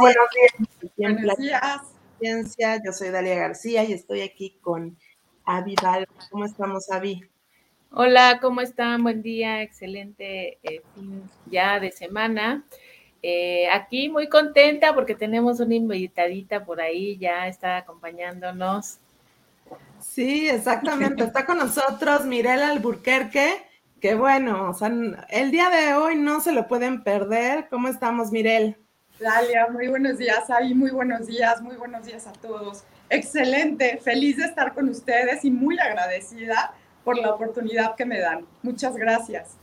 [0.00, 0.92] Buenos días.
[0.96, 1.80] Buenos días.
[2.18, 2.82] Ciencia.
[2.84, 4.96] Yo soy Dalia García y estoy aquí con
[5.44, 6.06] Avi Val.
[6.30, 7.22] ¿Cómo estamos, Avi?
[7.90, 9.02] Hola, ¿cómo están?
[9.02, 12.64] Buen día, excelente eh, fin ya de semana.
[13.22, 18.98] Eh, aquí muy contenta porque tenemos una invitadita por ahí, ya está acompañándonos.
[20.00, 21.24] Sí, exactamente.
[21.24, 23.66] Está con nosotros Mirela Alburquerque
[24.00, 24.92] Qué bueno, o sea,
[25.30, 27.68] el día de hoy no se lo pueden perder.
[27.70, 28.76] ¿Cómo estamos, Mirel?
[29.18, 32.84] Dalia, muy buenos días, Avi, muy buenos días, muy buenos días a todos.
[33.08, 38.44] Excelente, feliz de estar con ustedes y muy agradecida por la oportunidad que me dan.
[38.62, 39.56] Muchas gracias.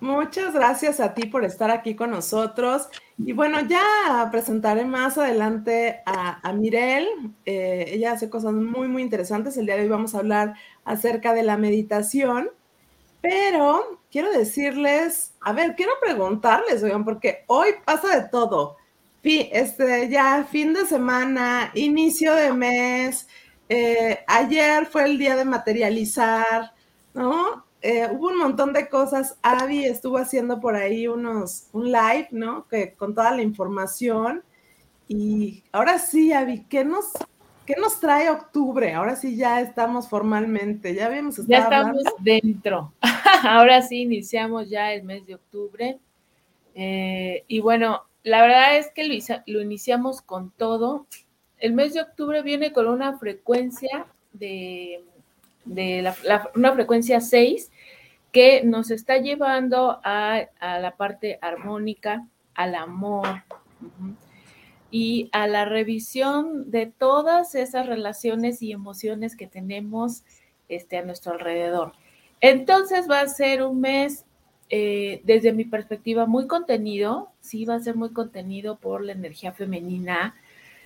[0.00, 2.88] Muchas gracias a ti por estar aquí con nosotros.
[3.18, 7.08] Y bueno, ya presentaré más adelante a, Mirel.
[7.44, 9.56] Eh, ella hace cosas muy, muy interesantes.
[9.58, 10.54] El día de hoy vamos a hablar
[10.84, 12.50] acerca de la meditación.
[13.20, 18.78] Pero quiero decirles, a ver, quiero preguntarles, oigan, porque hoy pasa de todo.
[19.22, 23.28] Este, ya fin de semana, inicio de mes,
[23.68, 26.72] eh, ayer fue el día de materializar,
[27.12, 27.66] ¿no?
[27.82, 29.36] Eh, hubo un montón de cosas.
[29.42, 32.66] Avi estuvo haciendo por ahí unos, un live, ¿no?
[32.68, 34.42] Que con toda la información.
[35.08, 37.12] Y ahora sí, Avi, ¿qué nos,
[37.66, 38.94] ¿Qué nos trae octubre?
[38.94, 42.92] Ahora sí ya estamos formalmente, ya habíamos estado Ya estamos dentro.
[43.42, 45.98] Ahora sí iniciamos ya el mes de octubre.
[46.74, 49.04] Eh, y bueno, la verdad es que
[49.46, 51.06] lo, iniciamos con todo.
[51.58, 55.02] El mes de octubre viene con una frecuencia de,
[56.54, 57.70] una frecuencia 6
[58.32, 63.42] que nos está llevando a, la parte armónica, al amor
[64.90, 70.24] y a la revisión de todas esas relaciones y emociones que tenemos
[70.68, 71.92] este, a nuestro alrededor.
[72.40, 74.24] Entonces va a ser un mes,
[74.68, 79.52] eh, desde mi perspectiva, muy contenido, sí va a ser muy contenido por la energía
[79.52, 80.34] femenina,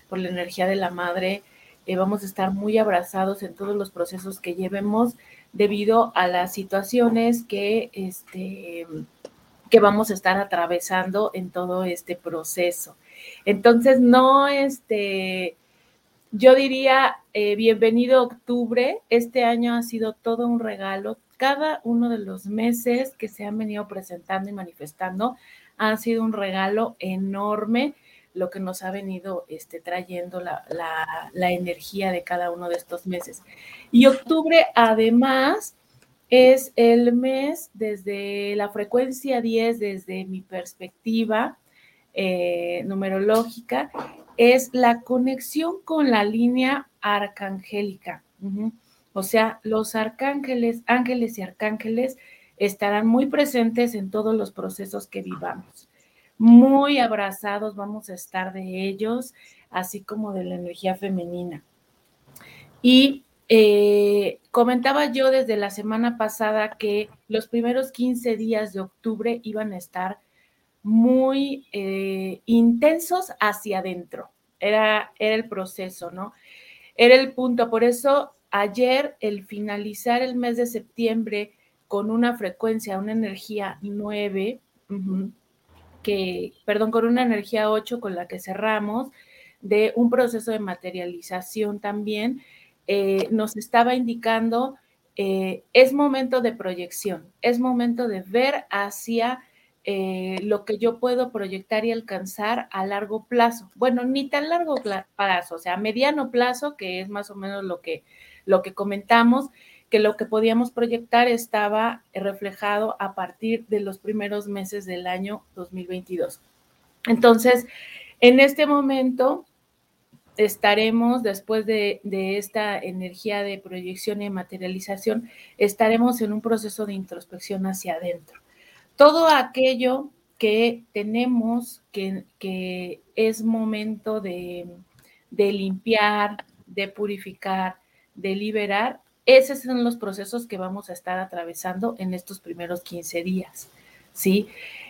[0.08, 1.42] por la energía de la madre.
[1.86, 5.16] Eh, vamos a estar muy abrazados en todos los procesos que llevemos
[5.52, 8.86] debido a las situaciones que, este,
[9.70, 12.96] que vamos a estar atravesando en todo este proceso.
[13.44, 15.56] Entonces, no, este,
[16.32, 19.00] yo diría, eh, bienvenido octubre.
[19.08, 21.18] Este año ha sido todo un regalo.
[21.40, 25.38] Cada uno de los meses que se han venido presentando y manifestando
[25.78, 27.94] han sido un regalo enorme
[28.34, 30.62] lo que nos ha venido este, trayendo la,
[31.32, 33.42] energía de cada uno de estos meses.
[33.90, 35.76] Y octubre, además,
[36.28, 41.56] es el mes desde la frecuencia 10, desde mi perspectiva,
[42.12, 43.90] eh, numerológica
[44.36, 48.24] es la conexión con la línea arcangélica.
[49.12, 52.16] O sea, los arcángeles, ángeles y arcángeles
[52.56, 55.88] estarán muy presentes en todos los procesos que vivamos.
[56.38, 59.34] Muy abrazados vamos a estar de ellos,
[59.70, 61.64] así como de la energía femenina.
[62.82, 69.40] Y eh, comentaba yo desde la semana pasada que los primeros 15 días de octubre
[69.42, 70.20] iban a estar
[70.82, 74.30] muy eh, intensos hacia adentro.
[74.60, 76.32] Era, era el proceso, ¿no?
[76.94, 77.70] Era el punto.
[77.70, 81.52] Por eso ayer, el finalizar el mes de septiembre
[81.88, 84.60] con una frecuencia, una energía 9,
[86.02, 89.08] que, perdón, con una energía 8 con la que cerramos,
[89.60, 92.42] de un proceso de materialización también,
[92.86, 94.76] eh, nos estaba indicando,
[95.16, 99.40] eh, es momento de proyección, es momento de ver hacia
[99.84, 103.70] eh, lo que yo puedo proyectar y alcanzar a largo plazo.
[103.74, 104.74] Bueno, ni tan largo
[105.16, 108.04] plazo, o sea, mediano plazo, que es más o menos lo que,
[108.50, 109.48] lo que comentamos,
[109.88, 115.42] que lo que podíamos proyectar estaba reflejado a partir de los primeros meses del año
[115.56, 116.40] 2022.
[117.06, 117.66] Entonces,
[118.20, 119.46] en este momento
[120.36, 126.92] estaremos, después de, de, esta energía de proyección y materialización, estaremos en un proceso de
[126.94, 128.40] introspección hacia adentro
[129.00, 134.66] todo aquello que tenemos que, es momento de,
[135.30, 137.76] limpiar, de purificar,
[138.20, 143.22] de liberar, esos son los procesos que vamos a estar atravesando en estos primeros 15
[143.22, 143.68] días,
[144.12, 144.48] ¿sí?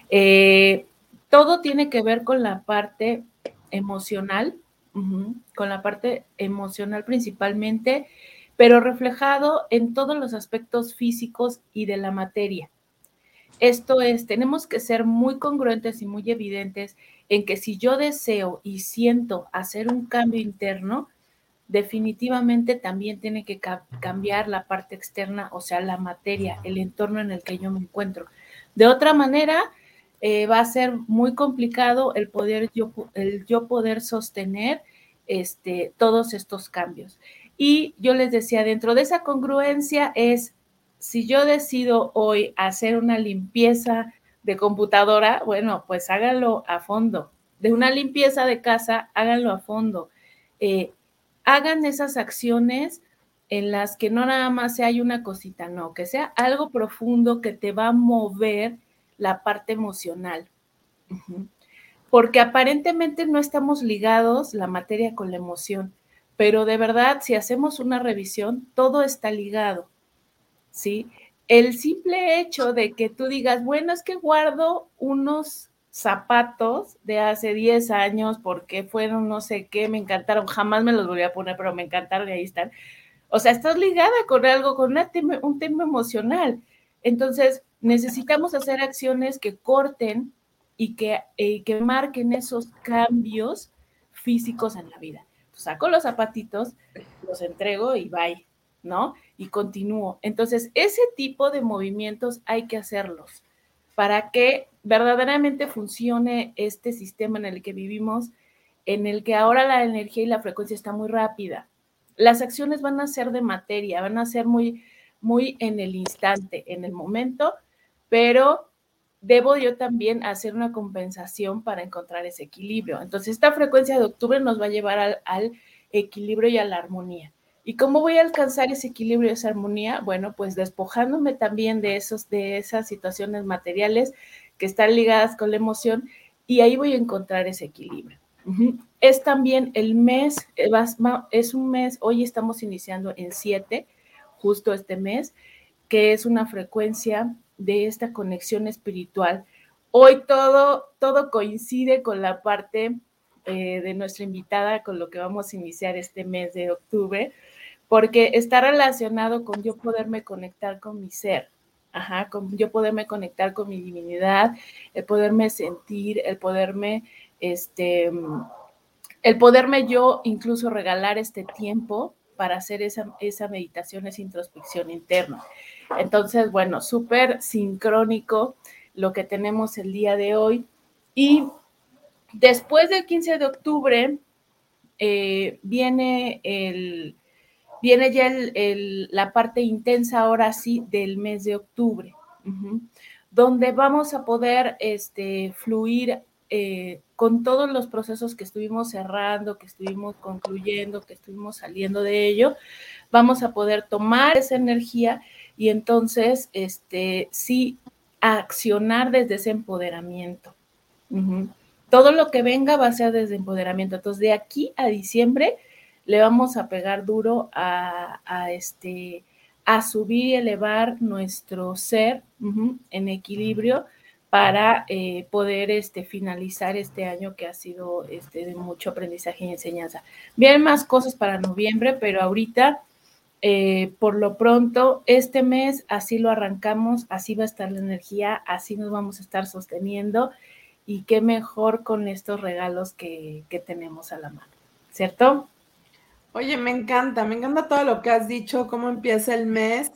[0.09, 0.87] Eh,
[1.29, 3.23] todo tiene que ver con la parte
[3.71, 4.57] emocional,
[4.93, 8.09] con la parte emocional principalmente,
[8.57, 12.69] pero reflejado en todos los aspectos físicos y de la materia.
[13.61, 16.97] Esto es, tenemos que ser muy congruentes y muy evidentes
[17.29, 21.09] en que si yo deseo y siento hacer un cambio interno,
[21.71, 23.61] definitivamente también tiene que
[24.01, 27.79] cambiar la parte externa, o sea, la materia, el entorno en el que yo me
[27.79, 28.27] encuentro.
[28.75, 29.63] De otra manera,
[30.21, 32.93] eh, va a ser muy complicado el poder yo,
[33.47, 34.83] yo poder sostener
[35.29, 37.21] este, todos estos cambios.
[37.57, 40.55] Y yo les decía, dentro de esa congruencia es,
[40.99, 44.13] si yo decido hoy hacer una limpieza
[44.43, 47.31] de computadora, bueno, pues háganlo a fondo.
[47.61, 50.11] De una limpieza de casa, háganlo a fondo.
[50.59, 50.93] Eh,
[51.55, 53.03] hagan esas acciones
[53.49, 57.53] en las que no nada más hay una cosita, no, que sea algo profundo que
[57.53, 58.79] te va a mover
[59.19, 60.49] la parte emocional.
[62.11, 65.93] Porque aparentemente no estamos ligados la materia con la emoción,
[66.37, 69.89] pero de verdad, si hacemos una revisión, todo está ligado.
[70.71, 71.09] ¿Sí?
[71.49, 77.53] El simple hecho de que tú digas, bueno, es que guardo unos zapatos de hace
[77.53, 81.57] 10 años porque fueron no sé qué, me encantaron, jamás me los volví a poner,
[81.57, 82.71] pero me encantaron y ahí están.
[83.29, 84.95] O sea, estás ligada con algo, con
[85.43, 86.61] un tema emocional.
[87.03, 90.33] Entonces, necesitamos hacer acciones que corten
[90.77, 93.73] y que, eh, que marquen esos cambios
[94.13, 95.27] físicos en la vida.
[95.53, 96.73] saco los zapatitos,
[97.27, 98.47] los entrego y bye,
[98.83, 99.15] ¿no?
[99.37, 100.19] Y continúo.
[100.23, 103.43] Entonces, ese tipo de movimientos hay que hacerlos
[103.95, 108.31] para que verdaderamente funcione este sistema en el que vivimos,
[108.87, 111.69] en el que ahora la energía y la frecuencia está muy rápida.
[112.17, 114.85] Las acciones van a ser de materia, van a ser muy,
[115.21, 117.55] muy en el instante, en el momento,
[118.09, 118.71] pero
[119.21, 123.01] debo yo también hacer una compensación para encontrar ese equilibrio.
[123.03, 125.53] Entonces, esta frecuencia de octubre nos va a llevar al,
[125.93, 127.33] equilibrio y a la armonía.
[127.65, 130.01] ¿Y cómo voy a alcanzar ese equilibrio, esa armonía?
[130.01, 134.13] Bueno, pues despojándome también de, esos, de esas situaciones materiales
[134.61, 136.09] que están ligadas con la emoción
[136.47, 138.19] y ahí voy a encontrar ese equilibrio.
[139.01, 140.71] Es también el mes, eh,
[141.31, 143.87] es un mes, hoy estamos iniciando en 7,
[144.37, 145.35] justo este mes,
[145.89, 149.45] que es una frecuencia de esta conexión espiritual.
[149.93, 152.97] Hoy todo, todo coincide con la parte
[153.47, 157.33] eh, de nuestra invitada, con lo que vamos a iniciar este mes de octubre,
[157.89, 161.49] porque está relacionado con yo poderme conectar con mi ser,
[161.93, 164.55] ajá, con yo poderme conectar con mi divinidad,
[164.95, 167.05] el poderme sentir, el poderme,
[167.41, 168.11] este,
[169.23, 175.43] el poderme yo incluso regalar este tiempo para hacer esa, esa meditación, esa introspección interna.
[175.99, 178.57] Entonces, bueno, súper sincrónico
[178.95, 180.65] lo que tenemos el día de hoy.
[181.15, 181.45] Y
[182.33, 184.19] después del 15 de octubre
[184.99, 187.17] eh, viene el,
[187.83, 188.31] viene ya
[189.11, 192.15] la parte intensa ahora sí del mes de octubre,
[193.31, 199.67] donde vamos a poder este, fluir eh, con todos los procesos que estuvimos cerrando, que
[199.67, 202.57] estuvimos concluyendo, que estuvimos saliendo de ello,
[203.13, 205.23] vamos a poder tomar esa energía
[205.57, 207.79] y entonces, este, sí,
[208.21, 210.55] accionar desde ese empoderamiento.
[211.91, 213.97] Todo lo que venga va a ser desde empoderamiento.
[213.97, 215.59] Entonces, de aquí a diciembre,
[216.11, 219.23] le vamos a pegar duro a, este,
[219.65, 222.25] a subir y elevar nuestro ser
[222.91, 223.85] en equilibrio
[224.29, 229.51] para eh, poder este, finalizar este año que ha sido este, de mucho aprendizaje y
[229.51, 230.03] enseñanza.
[230.35, 232.83] Vienen más cosas para noviembre, pero ahorita,
[233.41, 238.35] eh, por lo pronto, este mes así lo arrancamos, así va a estar la energía,
[238.35, 240.33] así nos vamos a estar sosteniendo
[240.87, 244.51] y qué mejor con estos regalos que, que tenemos a la mano,
[244.91, 245.47] ¿cierto?
[246.33, 249.93] Oye, me encanta, me encanta todo lo que has dicho, cómo empieza el mes.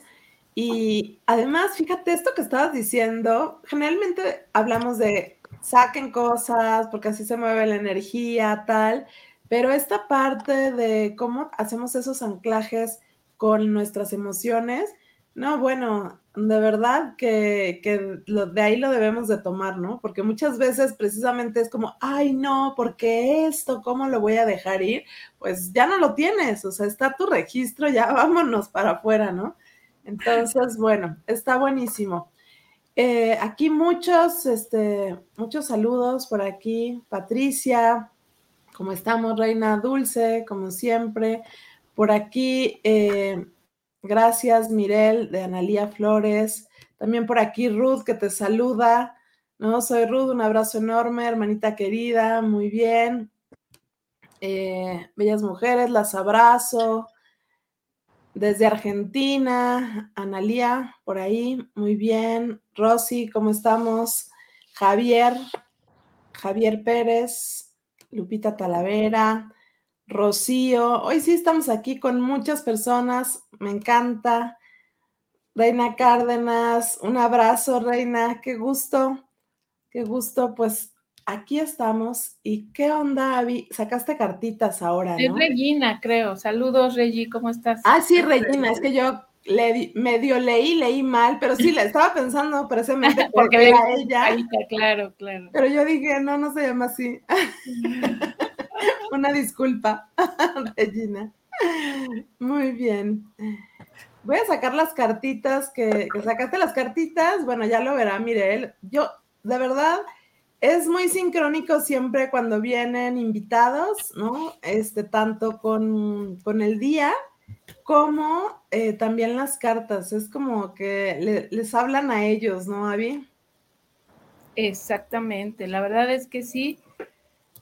[0.55, 7.37] Y además, fíjate esto que estabas diciendo, generalmente hablamos de saquen cosas porque así se
[7.37, 9.07] mueve la energía, tal,
[9.49, 13.01] pero esta parte de cómo hacemos esos anclajes
[13.37, 14.91] con nuestras emociones,
[15.35, 20.01] no, bueno, de verdad que, lo, de ahí lo debemos de tomar, ¿no?
[20.01, 24.83] Porque muchas veces precisamente es como, ay, no, porque esto, ¿cómo lo voy a dejar
[24.83, 25.05] ir?
[25.39, 29.57] Pues ya no lo tienes, o sea, está tu registro, ya vámonos para afuera, ¿no?
[30.05, 32.31] Entonces, bueno, está buenísimo.
[32.97, 37.03] Eh, aquí muchos, este, muchos saludos por aquí.
[37.09, 38.11] Patricia,
[38.77, 39.37] ¿cómo estamos?
[39.39, 41.43] Reina Dulce, como siempre.
[41.95, 43.47] Por aquí, eh,
[44.07, 46.69] Gracias, Mirel, de Analía Flores.
[46.99, 49.17] También por aquí Ruth, que te saluda.
[49.59, 53.31] No, soy Ruth, un abrazo enorme, hermanita querida, muy bien.
[54.43, 57.09] Eh, bellas mujeres, las abrazo.
[58.35, 62.61] Desde Argentina, Analía, por ahí, muy bien.
[62.75, 64.31] Rosy, ¿cómo estamos?
[64.75, 65.35] Javier,
[66.35, 67.75] Javier Pérez,
[68.11, 69.51] Lupita Talavera,
[70.07, 71.03] Rocío.
[71.03, 74.59] Hoy sí estamos aquí con muchas personas, me encanta.
[75.55, 79.25] Reina Cárdenas, un abrazo, Reina, qué gusto
[79.95, 80.93] Qué gusto, pues
[81.25, 82.39] aquí estamos.
[82.43, 83.69] ¿Y qué onda, Avi?
[83.71, 85.19] Sacaste cartitas ahora, ¿no?
[85.19, 86.35] Es Regina, creo.
[86.35, 87.81] Saludos, Regi, ¿cómo estás?
[87.85, 92.13] Ah, sí, Regina, es que yo le, medio leí, leí mal, pero sí, le estaba
[92.13, 94.37] pensando precisamente porque era ella.
[94.69, 95.49] claro, claro.
[95.53, 97.21] Pero yo dije, no, no se llama así.
[99.13, 100.11] Una disculpa,
[100.77, 101.33] Regina.
[102.39, 103.25] Muy bien.
[104.25, 107.45] Voy a sacar las cartitas que, sacaste las cartitas.
[107.45, 108.75] Bueno, ya lo verá Mirel.
[108.83, 109.09] Yo,
[109.43, 109.99] de verdad,
[110.61, 114.55] es muy sincrónico siempre cuando vienen invitados, ¿no?
[114.63, 117.13] Este, tanto con, con el día
[117.83, 120.13] como eh, también las cartas.
[120.13, 123.29] Es como que les hablan a ellos, ¿no, Avi?
[124.57, 125.67] Exactamente.
[125.67, 126.79] La verdad es que sí.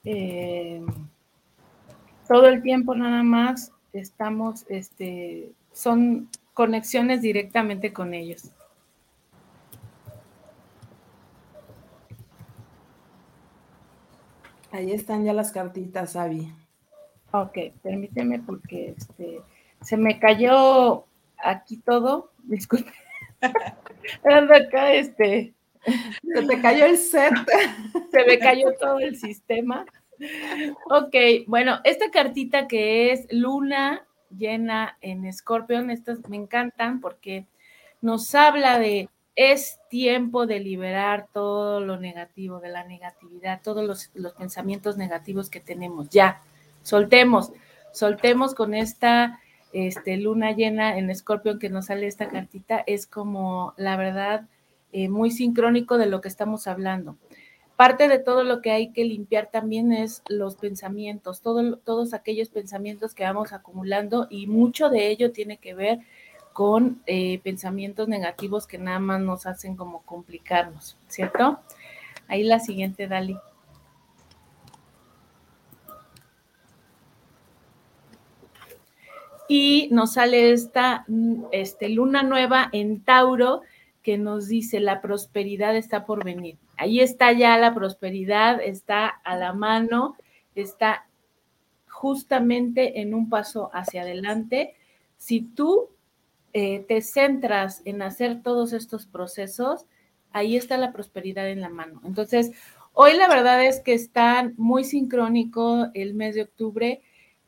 [0.05, 0.85] Eh,
[2.29, 8.51] todo el tiempo nada más estamos, este, son conexiones directamente con ellos.
[14.73, 16.51] Ahí están ya las cartitas, Avi.
[17.31, 19.43] Ok, permíteme porque este,
[19.83, 21.05] se me cayó
[21.43, 22.31] aquí todo.
[22.45, 22.93] Disculpe.
[24.25, 25.53] Ando acá, este.
[25.85, 27.35] Se te cayó el set.
[28.11, 29.85] se me cayó todo el sistema.
[30.91, 31.15] Ok,
[31.47, 37.47] bueno, esta cartita que es Luna llena en Scorpion, estas me encantan porque
[38.01, 44.11] nos habla de es tiempo de liberar todo lo negativo, de la negatividad, todos los,
[44.15, 46.11] los pensamientos negativos que tenemos.
[46.11, 46.43] Ya,
[46.83, 47.53] soltemos,
[47.93, 49.41] soltemos con esta
[49.73, 54.47] este, luna llena en Scorpion que nos sale esta cartita, es como la verdad
[54.93, 57.17] eh, muy sincrónico de lo que estamos hablando.
[57.77, 63.15] Parte de todo lo que hay que limpiar también es los pensamientos, todos aquellos pensamientos
[63.15, 66.01] que vamos acumulando y mucho de ello tiene que ver
[66.53, 71.61] con eh, pensamientos negativos que nada más nos hacen como complicarnos, ¿cierto?
[72.29, 73.37] Ahí la siguiente, Dali.
[79.49, 81.05] Y nos sale esta
[81.51, 83.63] este, luna nueva en Tauro
[84.03, 86.59] que nos dice la prosperidad está por venir.
[86.77, 90.17] Ahí está ya la prosperidad, está a la mano,
[90.55, 91.07] está
[91.89, 94.75] justamente en un paso hacia adelante.
[95.17, 95.91] Si tú
[96.53, 99.87] eh, te centras en hacer todos estos procesos,
[100.33, 102.01] ahí está la prosperidad en la mano.
[102.05, 102.51] Entonces,
[102.93, 107.03] hoy la verdad es que está muy sincrónico el mes de octubre.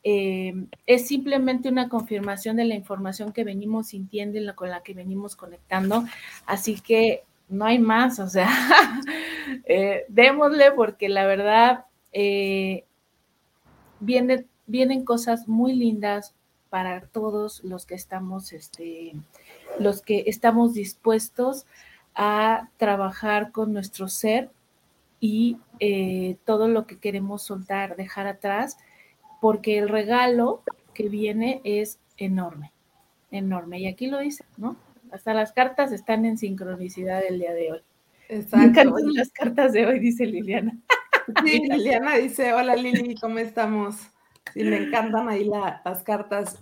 [0.07, 0.53] Eh,
[0.85, 5.35] es simplemente una confirmación de la información que venimos sintiendo y con la que venimos
[5.35, 6.05] conectando.
[6.45, 8.49] Así que no hay más, o sea,
[9.65, 11.85] eh, démosle porque la verdad
[13.99, 16.35] vienen cosas muy lindas,
[16.75, 19.13] para todos los que estamos, este,
[19.79, 21.65] los que estamos dispuestos
[22.15, 24.49] a trabajar con nuestro ser
[25.21, 28.77] y eh, todo lo que queremos soltar, dejar atrás,
[29.45, 30.63] porque el regalo
[30.95, 32.73] que viene es enorme,
[33.29, 33.79] enorme.
[33.79, 34.75] Y aquí lo dice, ¿no?
[35.11, 37.81] Hasta las cartas están en sincronicidad el día de hoy.
[38.27, 38.95] Exacto.
[39.13, 40.75] las cartas de hoy, dice Liliana.
[41.45, 43.97] Sí, Liliana dice, hola Lili, ¿cómo estamos?
[44.51, 46.59] Sí, me encantan ahí las cartas.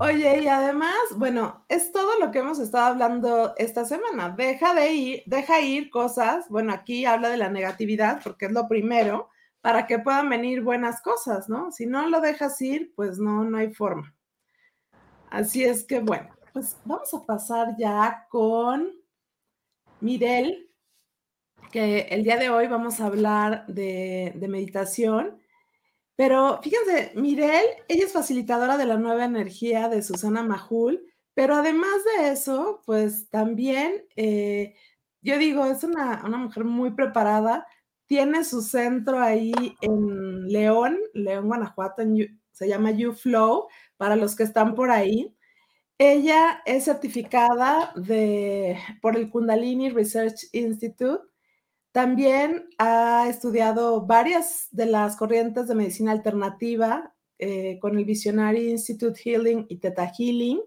[0.00, 4.30] Oye, y además, bueno, es todo lo que hemos estado hablando esta semana.
[4.30, 6.48] Deja de ir, deja ir cosas.
[6.48, 11.00] Bueno, aquí habla de la negatividad porque es lo primero para que puedan venir buenas
[11.02, 11.70] cosas, ¿no?
[11.72, 14.14] Si no lo dejas ir, pues no, no hay forma.
[15.30, 18.92] Así es que, bueno, pues vamos a pasar ya con
[20.00, 20.70] Mirel,
[21.70, 25.38] que el día de hoy vamos a hablar de, meditación.
[26.16, 31.98] Pero fíjense, Mirel, ella es facilitadora de la nueva energía de Susana Majul, pero además
[32.16, 34.74] de eso, pues también, eh,
[35.20, 37.66] yo digo, es una, mujer muy preparada,
[38.08, 42.02] tiene su centro ahí en León, León, Guanajuato,
[42.50, 45.36] se llama YouFlow, para los que están por ahí.
[45.98, 51.28] Ella es certificada de, por el Kundalini Research Institute
[51.98, 59.18] también ha estudiado varias de las corrientes de medicina alternativa eh, con el Visionary Institute
[59.20, 60.60] Healing y Theta Healing.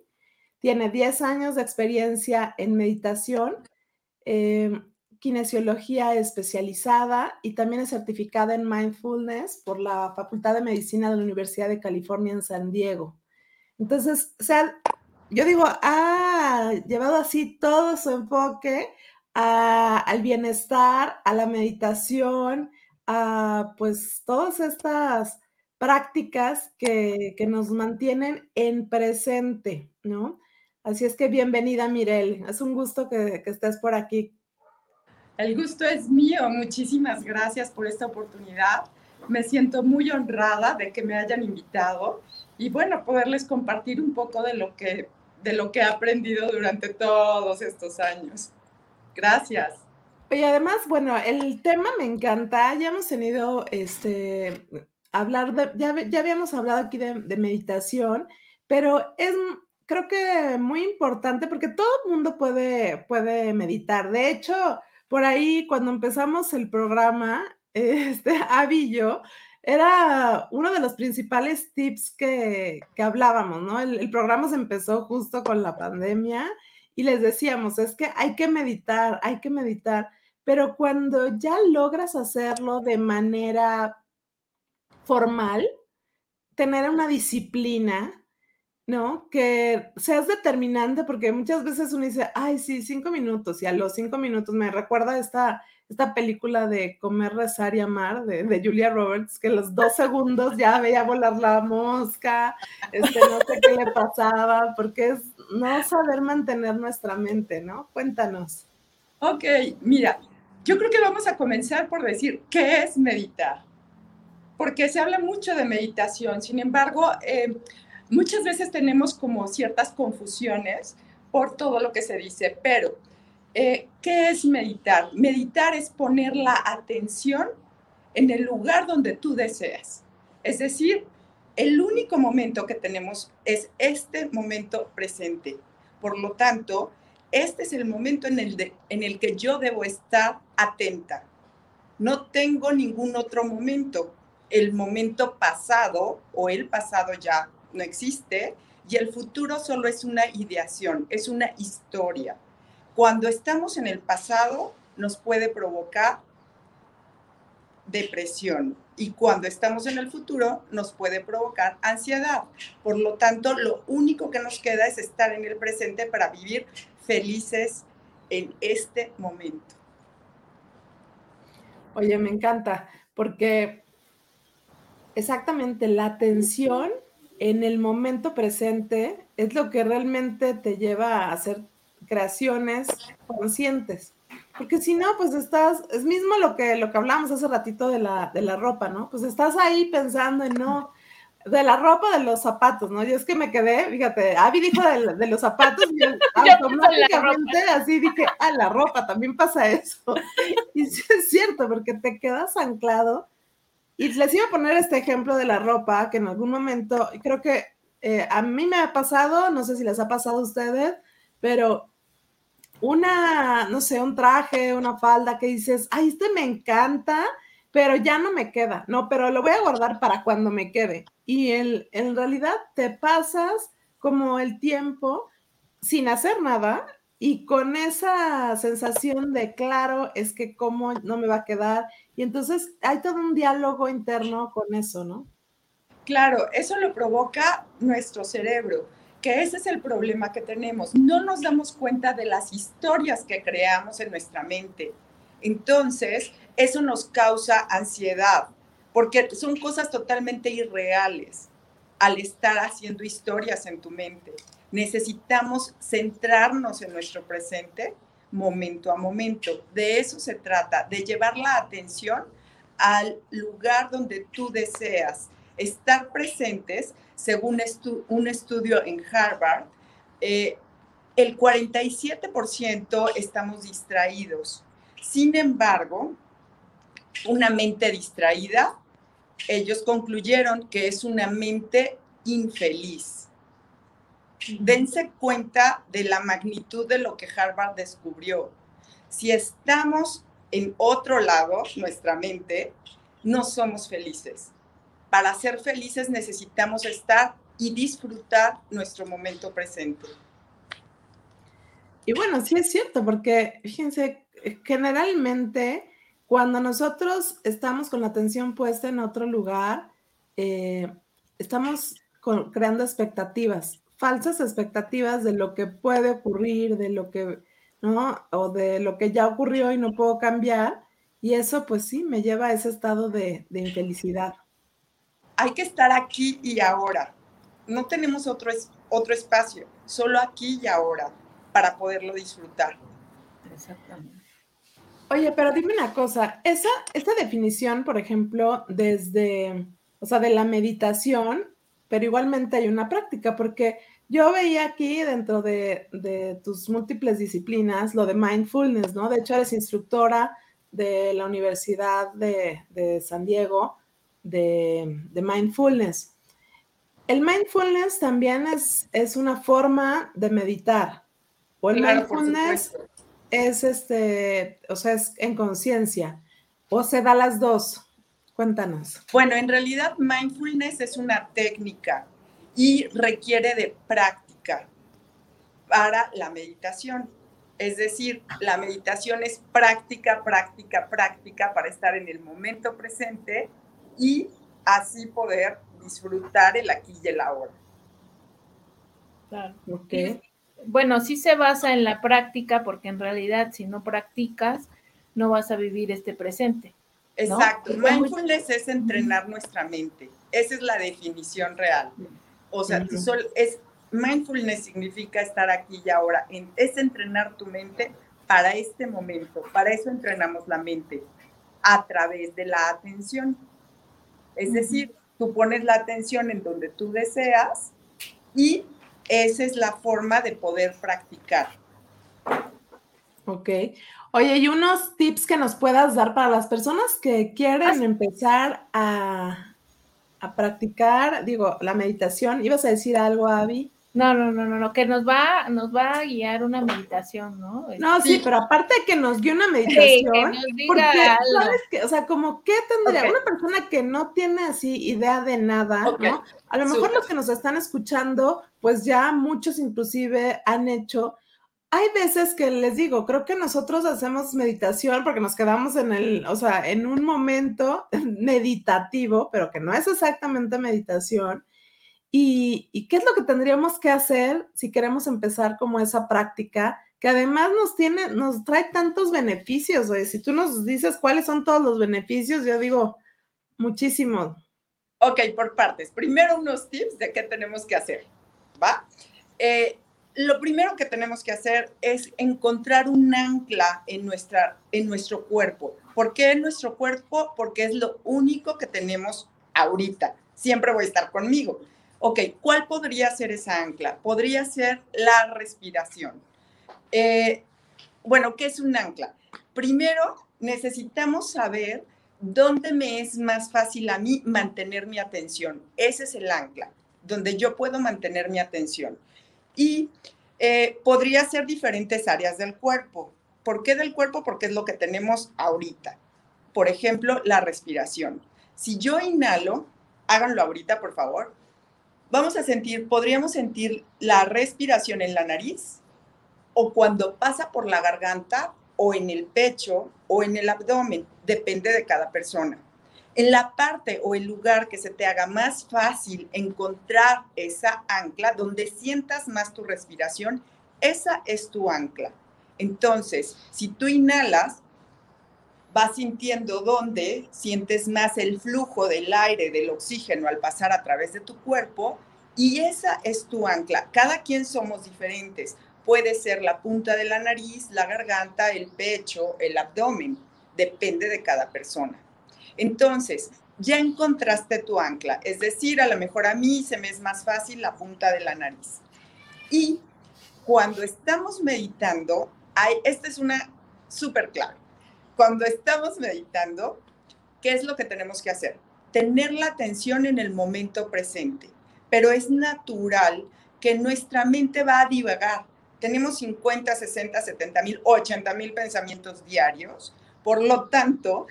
[0.59, 3.55] Tiene 10 años de experiencia en meditación,
[4.25, 4.90] em,
[5.21, 11.23] kinesiología especializada y también es certificada en mindfulness por la Facultad de Medicina de la
[11.23, 13.17] Universidad de California en San Diego.
[13.77, 14.75] Entonces, o sea,
[15.29, 18.89] yo digo, ha llevado así todo su enfoque
[19.33, 22.71] al bienestar, a la meditación,
[23.07, 25.39] a pues todas estas
[25.77, 30.39] prácticas que, nos mantienen en presente, ¿no?
[30.83, 32.43] Así es que bienvenida, Mirel.
[32.49, 34.35] Es un gusto que, estés por aquí.
[35.41, 36.47] El gusto es mío.
[36.49, 38.85] Muchísimas gracias por esta oportunidad.
[39.27, 42.21] Me siento muy honrada de que me hayan invitado
[42.59, 45.09] y bueno, poderles compartir un poco de lo que,
[45.43, 48.51] de lo que he aprendido durante todos estos años.
[49.15, 49.73] Gracias.
[50.29, 52.75] Y además, bueno, el tema me encanta.
[52.75, 54.67] Ya hemos tenido este
[55.11, 58.27] hablar de, ya, ya habíamos hablado aquí de, meditación,
[58.67, 59.33] pero es
[59.87, 64.11] creo que muy importante porque todo el mundo puede, puede meditar.
[64.11, 64.79] De hecho,
[65.11, 69.21] por ahí cuando empezamos el programa, este, Abby y yo,
[69.61, 73.81] era uno de los principales tips que, que hablábamos, ¿no?
[73.81, 76.49] El, el, programa se empezó justo con la pandemia
[76.95, 80.09] y les decíamos, es que hay que meditar, hay que meditar,
[80.45, 83.97] pero cuando ya logras hacerlo de manera
[85.03, 85.67] formal,
[86.55, 88.20] tener una disciplina,
[88.91, 89.29] ¿no?
[89.29, 93.95] Que seas determinante, porque muchas veces uno dice, ay, sí, cinco minutos, y a los
[93.95, 98.89] cinco minutos me recuerda esta, esta película de Comer, Rezar y Amar de, de Julia
[98.89, 102.57] Roberts, que los dos segundos ya veía volar la mosca,
[102.91, 105.21] este, no sé qué le pasaba, porque es
[105.53, 107.87] no saber mantener nuestra mente, ¿no?
[107.93, 108.67] Cuéntanos.
[109.19, 109.45] Ok,
[109.79, 110.19] mira,
[110.65, 113.63] yo creo que vamos a comenzar por decir, ¿qué es meditar?
[114.57, 117.55] Porque se habla mucho de meditación, sin embargo, eh,
[118.11, 120.95] muchas veces tenemos como ciertas confusiones
[121.31, 122.97] por todo lo que se dice, pero
[123.53, 125.09] eh, ¿qué es meditar?
[125.13, 127.47] Meditar es poner la atención
[128.13, 130.03] en el lugar donde tú deseas.
[130.43, 131.05] Es decir,
[131.55, 135.57] el único momento que tenemos es este momento presente.
[135.99, 136.91] Por lo tanto,
[137.31, 141.23] este es el momento en el, de, en el que yo debo estar atenta.
[141.97, 144.13] No tengo ningún otro momento.
[144.49, 148.55] El momento pasado o el pasado ya no existe
[148.89, 152.35] y el futuro solo es una ideación, es una historia.
[152.95, 156.19] Cuando estamos en el pasado nos puede provocar
[157.87, 162.43] depresión y cuando estamos en el futuro nos puede provocar ansiedad.
[162.83, 166.65] Por lo tanto, lo único que nos queda es estar en el presente para vivir
[167.05, 167.83] felices
[168.29, 169.75] en este momento.
[171.93, 173.83] Oye, me encanta, porque
[175.15, 176.91] exactamente la atención
[177.41, 181.63] en el momento presente es lo que realmente te lleva a hacer
[182.07, 182.87] creaciones
[183.25, 184.13] conscientes.
[184.55, 187.97] Porque si no, pues estás, es mismo lo que, lo que hablamos hace ratito de
[187.97, 189.09] la, de la ropa, ¿no?
[189.09, 190.91] Pues estás ahí pensando en no,
[191.43, 193.03] de la ropa, de los zapatos, ¿no?
[193.03, 196.03] Y es que me quedé, fíjate, Abby dijo de, de los zapatos y
[196.51, 200.13] automáticamente así dije, ah, la ropa, también pasa eso.
[200.75, 203.27] Y sí es cierto, porque te quedas anclado
[204.01, 207.39] y les iba a poner este ejemplo de la ropa, que en algún momento, creo
[207.39, 207.65] que
[208.01, 210.95] eh, a mí me ha pasado, no sé si les ha pasado a ustedes,
[211.39, 211.93] pero
[212.79, 217.23] una, no sé, un traje, una falda que dices, ay, este me encanta,
[217.69, 221.05] pero ya no me queda, no, pero lo voy a guardar para cuando me quede.
[221.27, 225.29] Y el, en realidad te pasas como el tiempo
[225.79, 226.87] sin hacer nada
[227.23, 231.85] y con esa sensación de claro, es que cómo no me va a quedar.
[232.21, 235.25] Y entonces hay todo un diálogo interno con eso, ¿no?
[236.05, 238.87] Claro, eso lo provoca nuestro cerebro,
[239.23, 240.93] que ese es el problema que tenemos.
[240.93, 244.93] No nos damos cuenta de las historias que creamos en nuestra mente.
[245.41, 248.49] Entonces, eso nos causa ansiedad,
[248.93, 251.49] porque son cosas totalmente irreales
[251.97, 254.35] al estar haciendo historias en tu mente
[254.71, 257.93] necesitamos centrarnos en nuestro presente
[258.31, 259.63] momento a momento.
[259.73, 262.23] De eso se trata, de llevar la atención
[262.77, 265.29] al lugar donde tú deseas.
[265.57, 267.61] Estar presentes, según
[268.07, 269.65] un estudio en Harvard,
[270.19, 270.57] eh,
[271.15, 274.63] el 47% estamos distraídos.
[275.01, 276.13] Sin embargo,
[277.27, 278.77] una mente distraída,
[279.47, 283.21] ellos concluyeron que es una mente infeliz
[284.59, 288.51] dense cuenta de la magnitud de lo que Harvard descubrió.
[289.09, 292.73] Si estamos en otro lado, nuestra mente,
[293.23, 294.51] no somos felices.
[295.09, 300.07] Para ser felices necesitamos estar y disfrutar nuestro momento presente.
[302.05, 304.25] Y bueno, sí es cierto, porque fíjense,
[304.63, 305.87] generalmente
[306.25, 309.91] cuando nosotros estamos con la atención puesta en otro lugar,
[310.37, 310.91] eh,
[311.37, 311.95] estamos
[312.53, 317.43] creando expectativas falsas expectativas de lo que puede ocurrir, de lo que,
[317.83, 318.19] ¿no?
[318.31, 320.83] O de lo que ya ocurrió y no puedo cambiar.
[321.21, 324.33] Y eso, pues sí, me lleva a ese estado de, de infelicidad.
[325.35, 327.13] Hay que estar aquí y ahora.
[327.67, 328.51] No tenemos otro,
[328.89, 331.11] otro espacio, solo aquí y ahora
[331.53, 332.79] para poderlo disfrutar.
[333.53, 334.25] Exactamente.
[335.11, 339.67] Oye, pero dime una cosa, esa, esta definición, por ejemplo, desde,
[339.99, 341.51] o sea, de la meditación,
[341.87, 343.77] pero igualmente hay una práctica, porque
[344.11, 345.87] yo veía aquí dentro de,
[346.43, 349.07] tus múltiples disciplinas lo de mindfulness, ¿no?
[349.07, 350.37] De hecho, eres instructora
[350.69, 353.77] de la Universidad de, San Diego
[354.21, 356.13] de, mindfulness.
[357.07, 361.05] El mindfulness también es, es una forma de meditar.
[361.61, 362.75] O el mindfulness
[363.29, 366.21] es este, o sea, es en conciencia,
[366.69, 367.85] o se da las dos.
[368.33, 369.05] Cuéntanos.
[369.13, 372.07] Bueno, en realidad mindfulness es una técnica
[372.55, 374.67] y requiere de práctica
[375.67, 377.09] para la meditación.
[377.57, 383.49] Es decir, la meditación es práctica, práctica, práctica para estar en el momento presente
[383.97, 384.27] y
[384.65, 387.51] así poder disfrutar el aquí y el ahora.
[389.29, 389.55] Claro.
[389.71, 390.21] Okay
[390.65, 394.67] bueno, sí se basa en la práctica, porque en realidad si no practicas,
[395.15, 396.73] no vas a vivir este presente.
[397.15, 397.73] Exacto.
[397.73, 400.09] Mindfulness es entrenar nuestra mente.
[400.31, 401.91] Esa es la definición real.
[402.51, 402.85] O sea,
[403.35, 403.59] es,
[403.91, 406.27] mindfulness significa estar aquí y ahora.
[406.55, 407.91] es entrenar tu mente
[408.27, 409.43] para este momento.
[409.51, 411.03] Para eso entrenamos la mente
[411.61, 413.37] a través de la atención.
[414.35, 417.73] Es decir, tú pones la atención en donde tú deseas
[418.33, 418.65] y
[419.09, 421.49] esa es la forma de poder practicar.
[423.25, 423.49] Ok.
[424.13, 429.50] Oye, ¿y unos tips que nos puedas dar para las personas que quieren empezar a,
[430.21, 432.45] a, practicar, digo, la meditación?
[432.45, 433.71] ¿Ibas a decir algo, Avi?
[433.93, 437.67] No, no, no, no, no, que nos va, nos va a guiar una meditación, ¿no?
[437.77, 441.61] No, sí, pero aparte de que nos guíe una meditación, que nos diga porque, ¿sabes
[441.69, 441.83] qué?
[441.83, 446.23] O sea, como, ¿qué tendría una persona que no tiene así idea de nada, ¿no?
[446.47, 451.17] A lo mejor los que nos están escuchando, pues ya muchos inclusive han hecho.
[451.71, 456.25] Hay veces que les digo, creo que nosotros hacemos meditación porque nos quedamos en el,
[456.27, 457.87] o sea, en un momento
[458.19, 461.45] meditativo, pero que no es exactamente meditación
[462.11, 466.81] ¿Y, qué es lo que tendríamos que hacer si queremos empezar como esa práctica?
[466.99, 469.89] Que además nos tiene, nos trae tantos beneficios.
[470.09, 472.97] Si tú nos dices cuáles son todos los beneficios, yo digo
[473.57, 474.35] muchísimo.
[474.99, 475.89] Ok, por partes.
[475.91, 478.05] Primero unos tips de qué tenemos que hacer.
[478.61, 478.85] ¿Va?
[479.39, 479.79] Eh,
[480.15, 485.77] lo primero que tenemos que hacer es encontrar un ancla en, nuestra, en nuestro cuerpo.
[485.95, 487.33] ¿Por qué en nuestro cuerpo?
[487.35, 490.15] Porque es lo único que tenemos ahorita.
[490.35, 491.61] Siempre voy a estar conmigo.
[491.99, 493.97] Ok, ¿cuál podría ser esa ancla?
[493.97, 496.21] Podría ser la respiración.
[496.91, 497.43] Eh,
[498.03, 499.13] bueno, ¿qué es un ancla?
[499.53, 501.85] Primero, necesitamos saber
[502.19, 505.61] dónde me es más fácil a mí mantener mi atención.
[505.77, 506.71] Ese es el ancla,
[507.03, 508.97] donde yo puedo mantener mi atención.
[509.55, 509.89] Y
[510.39, 513.13] eh, podría ser diferentes áreas del cuerpo.
[513.43, 514.23] ¿Por qué del cuerpo?
[514.23, 515.97] Porque es lo que tenemos ahorita.
[516.53, 518.21] Por ejemplo, la respiración.
[518.55, 519.65] Si yo inhalo,
[520.07, 521.33] háganlo ahorita, por favor
[522.11, 525.79] vamos a sentir, podríamos sentir la respiración en la nariz
[526.53, 531.71] o cuando pasa por la garganta o en el pecho o en el abdomen, depende
[531.71, 532.59] de cada persona.
[533.13, 538.31] En la parte o el lugar que se te haga más fácil encontrar esa ancla,
[538.31, 540.41] donde sientas más tu respiración,
[540.79, 542.11] esa es tu ancla.
[542.57, 544.61] Entonces, si tú inhalas,
[545.73, 551.13] vas sintiendo dónde sientes más el flujo del aire, del oxígeno al pasar a través
[551.13, 551.97] de tu cuerpo
[552.35, 553.89] y esa es tu ancla.
[553.91, 555.57] Cada quien somos diferentes.
[555.85, 560.17] Puede ser la punta de la nariz, la garganta, el pecho, el abdomen.
[560.55, 561.99] Depende de cada persona.
[562.61, 565.19] Entonces, ya encontraste tu ancla.
[565.23, 568.21] Es decir, a lo mejor a mí se me es más fácil la punta de
[568.21, 568.79] la nariz.
[569.49, 569.79] Y
[570.45, 573.49] cuando estamos meditando, hay, esta es una
[573.87, 574.61] súper clave
[575.21, 576.79] cuando estamos meditando,
[577.43, 578.57] ¿qué es lo que tenemos que hacer?
[578.91, 581.47] Tener la atención en el momento presente,
[581.91, 583.25] pero es natural
[583.59, 585.45] que nuestra mente va a divagar.
[585.79, 589.93] Tenemos 50, 60, 70 mil, 80 mil pensamientos diarios,
[590.23, 591.27] por lo tanto,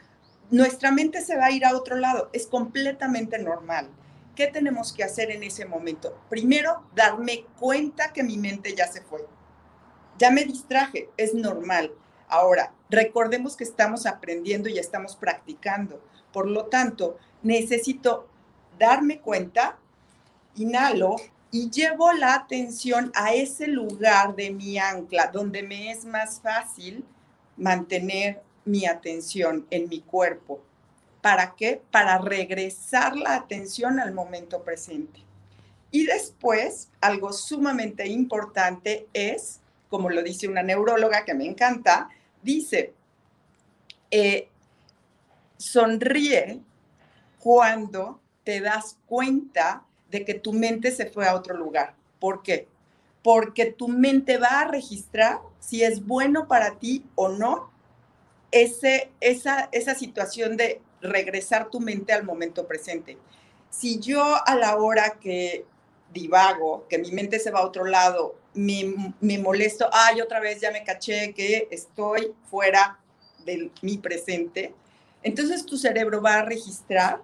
[0.50, 2.30] nuestra mente se va a ir a otro lado.
[2.32, 3.88] Es completamente normal.
[4.34, 6.18] ¿Qué tenemos que hacer en ese momento?
[6.28, 9.26] Primero, darme cuenta que mi mente ya se fue.
[10.18, 11.92] Ya me distraje, es normal.
[12.28, 16.02] Ahora, recordemos que estamos aprendiendo y estamos practicando.
[16.32, 18.28] Por lo tanto, necesito
[18.78, 19.78] darme cuenta,
[20.56, 21.16] inhalo
[21.50, 27.04] y llevo la atención a ese lugar de mi ancla donde me es más fácil
[27.56, 30.60] mantener mi atención en mi cuerpo.
[31.20, 31.82] ¿Para qué?
[31.90, 35.20] Para regresar la atención al momento presente.
[35.90, 42.08] Y después, algo sumamente importante es, como lo dice una neuróloga que me encanta,
[42.42, 42.94] dice,
[44.10, 44.48] eh,
[45.56, 46.60] sonríe
[47.38, 51.94] cuando te das cuenta de que tu mente se fue a otro lugar.
[52.18, 52.68] ¿Por qué?
[53.22, 57.70] Porque tu mente va a registrar si es bueno para ti o no
[58.50, 63.16] ese, esa, esa situación de regresar tu mente al momento presente.
[63.70, 65.64] Si yo a la hora que
[66.12, 70.60] divago, que mi mente se va a otro lado, me, me molesto, ay, otra vez
[70.60, 72.98] ya me caché que estoy fuera
[73.44, 74.74] de mi presente,
[75.22, 77.20] entonces tu cerebro va a registrar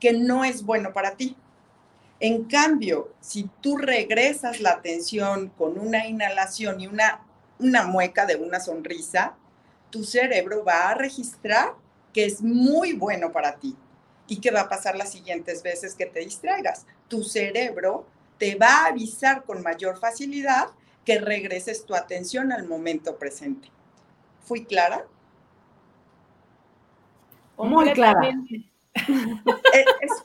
[0.00, 1.36] que no es bueno para ti.
[2.18, 7.20] En cambio, si tú regresas la atención con una inhalación y una,
[7.58, 9.36] una mueca de una sonrisa,
[9.90, 11.74] tu cerebro va a registrar
[12.12, 13.76] que es muy bueno para ti.
[14.28, 16.86] ¿Y qué va a pasar las siguientes veces que te distraigas?
[17.08, 18.06] Tu cerebro
[18.38, 20.68] te va a avisar con mayor facilidad
[21.04, 23.70] que regreses tu atención al momento presente.
[24.44, 25.06] ¿Fui clara?
[27.56, 28.20] Muy clara.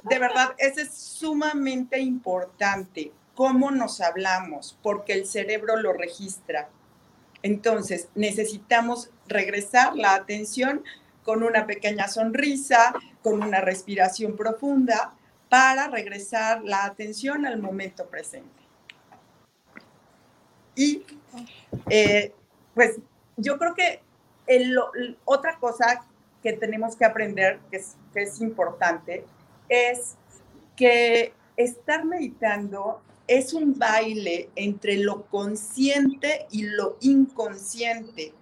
[0.03, 6.69] de verdad, eso es sumamente importante, cómo nos hablamos, porque el cerebro lo registra.
[7.43, 10.83] Entonces, necesitamos regresar la atención
[11.23, 15.13] con una pequeña sonrisa, con una respiración profunda,
[15.49, 18.61] para regresar la atención al momento presente.
[20.75, 21.03] Y
[21.89, 22.33] eh,
[22.73, 22.97] pues
[23.37, 24.01] yo creo que
[25.25, 26.05] otra cosa
[26.41, 29.25] que tenemos que aprender, que es, que es importante,
[29.69, 30.15] es
[30.75, 33.01] que estar meditando
[33.37, 38.33] es un baile entre lo consciente y lo inconsciente,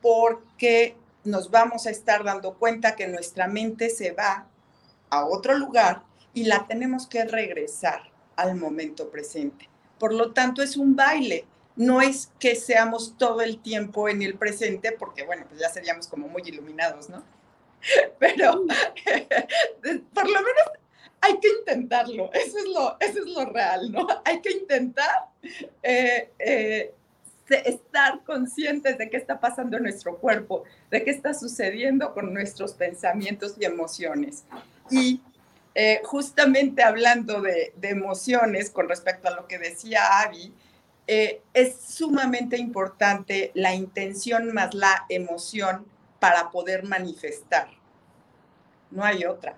[0.00, 4.46] porque nos vamos a estar dando cuenta que nuestra mente se va
[5.10, 8.02] a otro lugar y la tenemos que regresar
[8.36, 9.68] al momento presente.
[9.98, 11.44] Por lo tanto, es un baile.
[11.74, 16.06] No es que seamos todo el tiempo en el presente, porque bueno, pues ya seríamos
[16.06, 17.24] como muy iluminados, ¿no?
[18.20, 18.64] Pero
[20.14, 20.70] por lo menos
[21.20, 24.06] hay que intentarlo, eso es lo, eso es lo real, ¿no?
[24.24, 25.28] Hay que intentar
[25.82, 26.94] eh, eh,
[27.50, 32.74] estar conscientes de qué está pasando en nuestro cuerpo, de qué está sucediendo con nuestros
[32.74, 34.44] pensamientos y emociones.
[34.90, 35.20] Y
[35.74, 40.02] eh, justamente hablando de, emociones con respecto a lo que decía
[41.06, 45.86] eh, es sumamente importante la intención más la emoción
[46.18, 47.68] para poder manifestar.
[48.90, 49.56] No hay otra.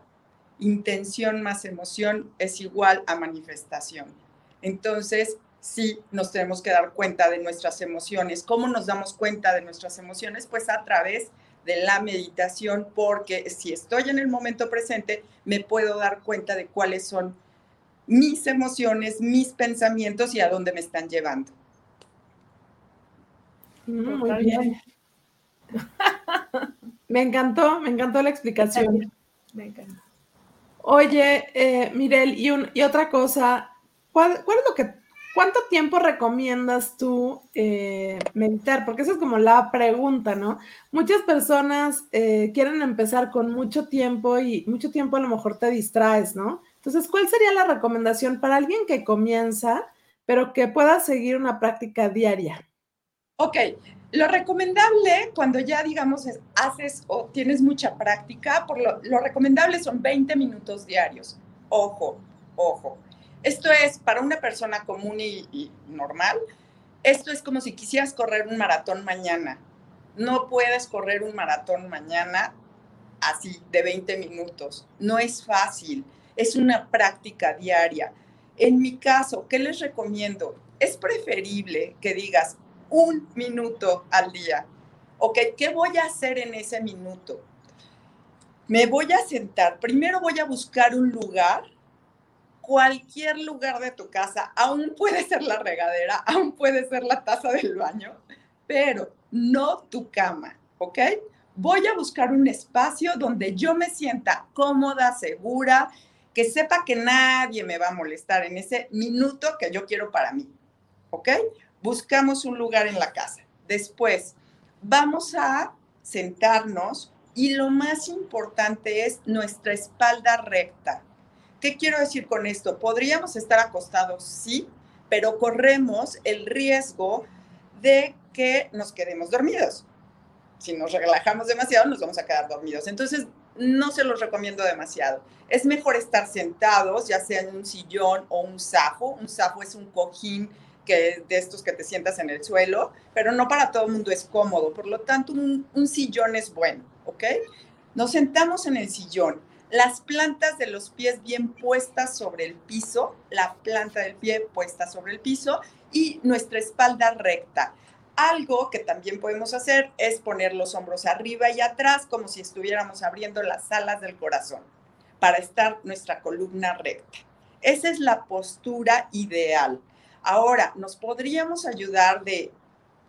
[0.61, 4.07] Intención más emoción es igual a manifestación.
[4.63, 8.43] Entonces, sí nos tenemos que dar cuenta de nuestras emociones.
[8.43, 10.47] ¿Cómo nos damos cuenta de nuestras emociones?
[10.47, 11.29] Pues a través
[11.65, 16.67] de la meditación, porque si estoy en el momento presente, me puedo dar cuenta de
[16.67, 17.35] cuáles son
[18.07, 21.53] mis emociones, mis pensamientos y a dónde me están llevando.
[23.87, 24.81] Mm, muy bien.
[27.09, 29.13] me encantó, me encantó la explicación.
[29.53, 30.10] Me encantó.
[30.83, 33.71] Oye, eh, Mirel, y, y otra cosa,
[34.13, 35.01] ¿cuál, ¿cuál, es lo que
[35.33, 38.85] ¿Cuánto tiempo recomiendas tú eh, meditar?
[38.85, 40.59] Porque esa es como la pregunta, ¿no?
[40.91, 45.71] Muchas personas eh, quieren empezar con mucho tiempo y mucho tiempo a lo mejor te
[45.71, 46.63] distraes, ¿no?
[46.77, 49.87] Entonces, ¿cuál sería la recomendación para alguien que comienza,
[50.27, 52.69] pero que pueda seguir una práctica diaria?
[53.37, 53.57] Ok,
[54.13, 60.35] lo recomendable cuando ya, digamos, haces o tienes mucha práctica, por lo, recomendable son 20
[60.37, 61.39] minutos diarios.
[61.69, 62.19] Ojo,
[62.57, 62.99] ojo
[63.43, 66.39] esto es para una persona común y, normal.
[67.03, 69.59] Esto es como si quisieras correr un maratón mañana.
[70.17, 72.53] No puedes correr un maratón mañana
[73.23, 74.87] así de 20 minutos.
[74.99, 76.05] No es fácil.
[76.37, 78.13] Es una práctica diaria.
[78.59, 80.55] En mi caso, ¿qué les recomiendo?
[80.79, 82.59] Es preferible que digas
[82.91, 84.67] un minuto al día.
[85.19, 85.39] ¿Ok?
[85.57, 87.41] ¿Qué voy a hacer en ese minuto?
[88.69, 89.79] Me voy a sentar.
[89.81, 91.65] Primero voy a buscar un lugar
[92.71, 97.51] cualquier lugar de tu casa, aún puede ser la regadera, aún puede ser la taza
[97.51, 98.15] del baño,
[98.65, 100.99] pero no tu cama, ¿ok?
[101.57, 105.91] Voy a buscar un espacio donde yo me sienta cómoda, segura,
[106.33, 110.31] que sepa que nadie me va a molestar en ese minuto que yo quiero para
[110.31, 110.49] mí,
[111.11, 111.29] ¿ok?
[111.83, 113.43] Buscamos un lugar en la casa.
[113.67, 114.35] Después,
[114.83, 121.03] vamos a sentarnos y lo más importante es nuestra espalda recta.
[121.61, 122.79] ¿Qué quiero decir con esto?
[122.79, 124.67] Podríamos estar acostados, sí,
[125.09, 127.27] pero corremos el riesgo
[127.81, 129.85] de que nos quedemos dormidos.
[130.59, 132.87] Si nos relajamos demasiado, nos vamos a quedar dormidos.
[132.87, 135.23] Entonces, no se los recomiendo demasiado.
[135.49, 139.19] Es mejor estar sentados, ya sea en un sillón o un zafo.
[139.21, 140.51] Un zafo es un cojín
[140.85, 144.11] que de estos que te sientas en el suelo, pero no para todo el mundo
[144.11, 144.73] es cómodo.
[144.73, 147.25] Por lo tanto, un, un sillón es bueno ¿ok?
[147.95, 149.41] Nos sentamos en el sillón,
[149.71, 154.87] las plantas de los pies bien puestas sobre el piso, la planta del pie puesta
[154.87, 155.61] sobre el piso
[155.93, 157.75] y nuestra espalda recta.
[158.17, 163.03] Algo que también podemos hacer es poner los hombros arriba y atrás como si estuviéramos
[163.03, 164.61] abriendo las alas del corazón
[165.19, 167.19] para estar nuestra columna recta.
[167.63, 169.81] Esa es la postura ideal.
[170.23, 172.53] Ahora, nos podríamos ayudar de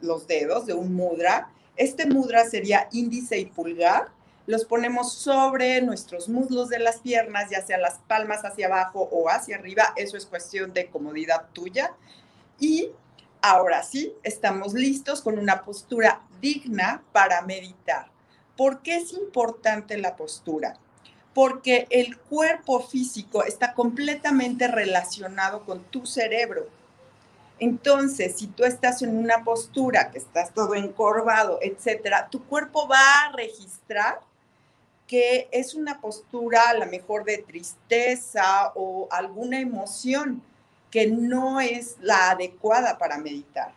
[0.02, 1.50] los dedos, de un mudra.
[1.76, 4.10] Este mudra sería índice y pulgar.
[4.48, 9.30] Los ponemos sobre nuestros muslos de las piernas, ya sea las palmas hacia abajo o
[9.30, 9.94] hacia arriba.
[9.96, 11.94] Eso es cuestión de comodidad tuya.
[12.60, 12.90] Y
[13.42, 18.10] ahora sí, estamos listos con una postura digna para meditar.
[18.58, 20.78] ¿Por qué es importante la postura?
[21.34, 26.68] Porque el cuerpo físico está completamente relacionado con tu cerebro.
[27.62, 32.98] Entonces, si tú estás en una postura que estás todo encorvado, etcétera, tu cuerpo va
[32.98, 34.20] a registrar
[35.06, 40.42] que es una postura a lo mejor de tristeza o alguna emoción
[40.90, 43.76] que no es la adecuada para meditar.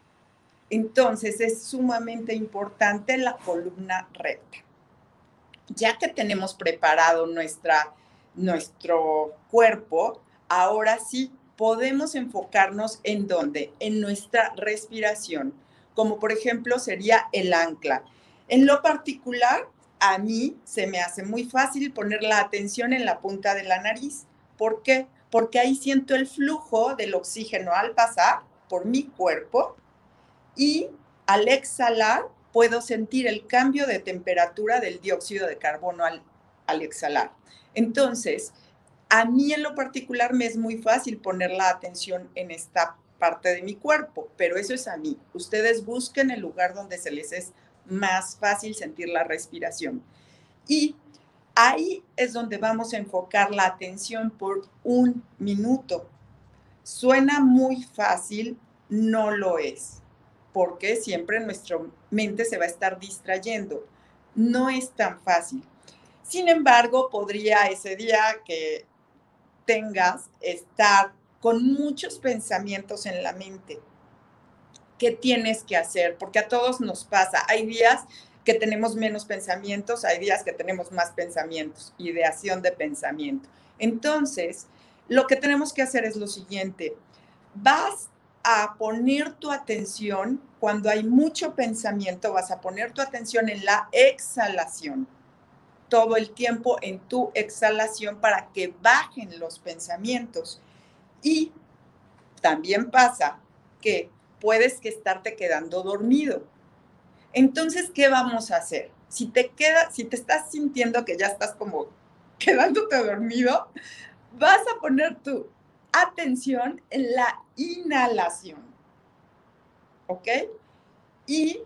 [0.70, 4.58] Entonces es sumamente importante la columna recta.
[5.68, 7.92] Ya que tenemos preparado nuestra,
[8.34, 13.72] nuestro cuerpo, ahora sí podemos enfocarnos en dónde?
[13.80, 15.54] En nuestra respiración,
[15.94, 18.04] como por ejemplo sería el ancla.
[18.48, 19.68] En lo particular,
[20.00, 23.80] a mí se me hace muy fácil poner la atención en la punta de la
[23.80, 24.26] nariz.
[24.56, 25.06] ¿Por qué?
[25.34, 29.74] porque ahí siento el flujo del oxígeno al pasar por mi cuerpo
[30.54, 30.90] y
[31.26, 37.32] al exhalar puedo sentir el cambio de temperatura del dióxido de carbono al, exhalar.
[37.74, 38.52] Entonces,
[39.20, 43.54] a mí en lo particular me es muy fácil poner la atención en esta parte
[43.54, 45.18] de mi cuerpo, pero eso es a mí.
[45.32, 47.52] Ustedes busquen el lugar donde se les es
[47.86, 50.02] más fácil sentir la respiración.
[50.66, 50.96] Y
[51.56, 56.08] Ahí es donde vamos a enfocar la atención por un minuto.
[56.82, 60.02] Suena muy fácil, no lo es,
[60.52, 61.78] porque siempre nuestra
[62.10, 63.86] mente se va a estar distrayendo.
[64.34, 65.62] No es tan fácil.
[66.24, 68.84] Sin embargo, podría ese día que
[69.64, 73.80] tengas estar con muchos pensamientos en la mente.
[74.98, 76.16] ¿Qué tienes que hacer?
[76.16, 77.44] Porque a todos nos pasa.
[77.48, 78.04] Hay días
[78.44, 83.48] que tenemos menos pensamientos, hay días que tenemos más pensamientos, ideación de pensamiento.
[83.78, 84.66] Entonces,
[85.08, 86.96] lo que tenemos que hacer es lo siguiente,
[87.54, 88.08] vas
[88.42, 93.88] a poner tu atención, cuando hay mucho pensamiento, vas a poner tu atención en la
[93.92, 95.06] exhalación,
[95.94, 100.60] todo el tiempo en tu exhalación para que bajen los pensamientos.
[101.22, 101.52] Y
[102.40, 103.38] también pasa
[103.80, 106.42] que puedes que estarte quedando dormido
[107.34, 108.92] entonces, ¿qué vamos a hacer?
[109.08, 111.88] Si te queda, si te estás sintiendo que ya estás como
[112.38, 113.68] quedándote dormido,
[114.38, 115.48] vas a poner tu
[115.92, 118.62] atención en la inhalación.
[120.06, 120.28] ¿Ok?
[121.26, 121.60] Y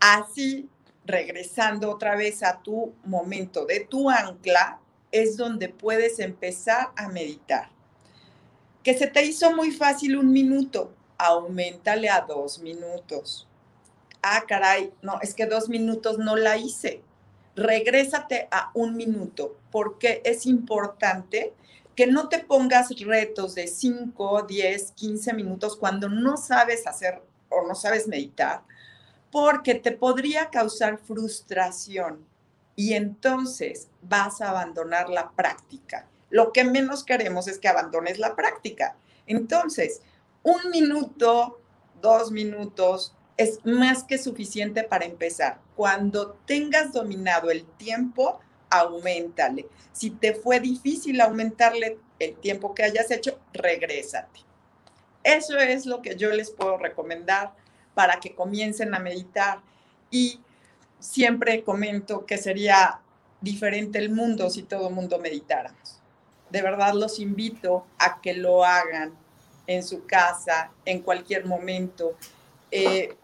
[0.00, 0.68] así,
[1.04, 7.70] regresando otra vez a tu momento de tu ancla, es donde puedes empezar a meditar.
[8.82, 13.46] Que se te hizo muy fácil un minuto, aumentale a dos minutos
[14.22, 17.02] ah, caray, no, es que dos minutos no la hice.
[17.54, 21.52] Regrésate a un minuto, porque es importante
[21.94, 27.66] que no te pongas retos de 5, 10, 15 minutos cuando no sabes hacer o
[27.66, 28.62] no sabes meditar,
[29.32, 32.24] porque te podría causar frustración
[32.76, 36.06] y entonces vas a abandonar la práctica.
[36.30, 38.94] Lo que menos queremos es que abandones la práctica.
[39.26, 40.02] Entonces,
[40.42, 41.60] un minuto,
[42.00, 45.60] dos minutos, es más que suficiente para empezar.
[45.76, 49.66] Cuando tengas dominado el tiempo, aumentale.
[49.92, 54.40] Si te fue difícil aumentarle el tiempo que hayas hecho, regrésate.
[55.24, 57.54] Eso es lo que yo les puedo recomendar
[57.94, 59.60] para que comiencen a meditar.
[60.10, 60.40] Y
[60.98, 63.00] siempre comento que sería
[63.40, 66.00] diferente el mundo si todo el mundo meditáramos.
[66.50, 69.12] De verdad los invito a que lo hagan
[69.66, 72.16] en su casa, en cualquier momento.
[72.70, 73.16] Eh,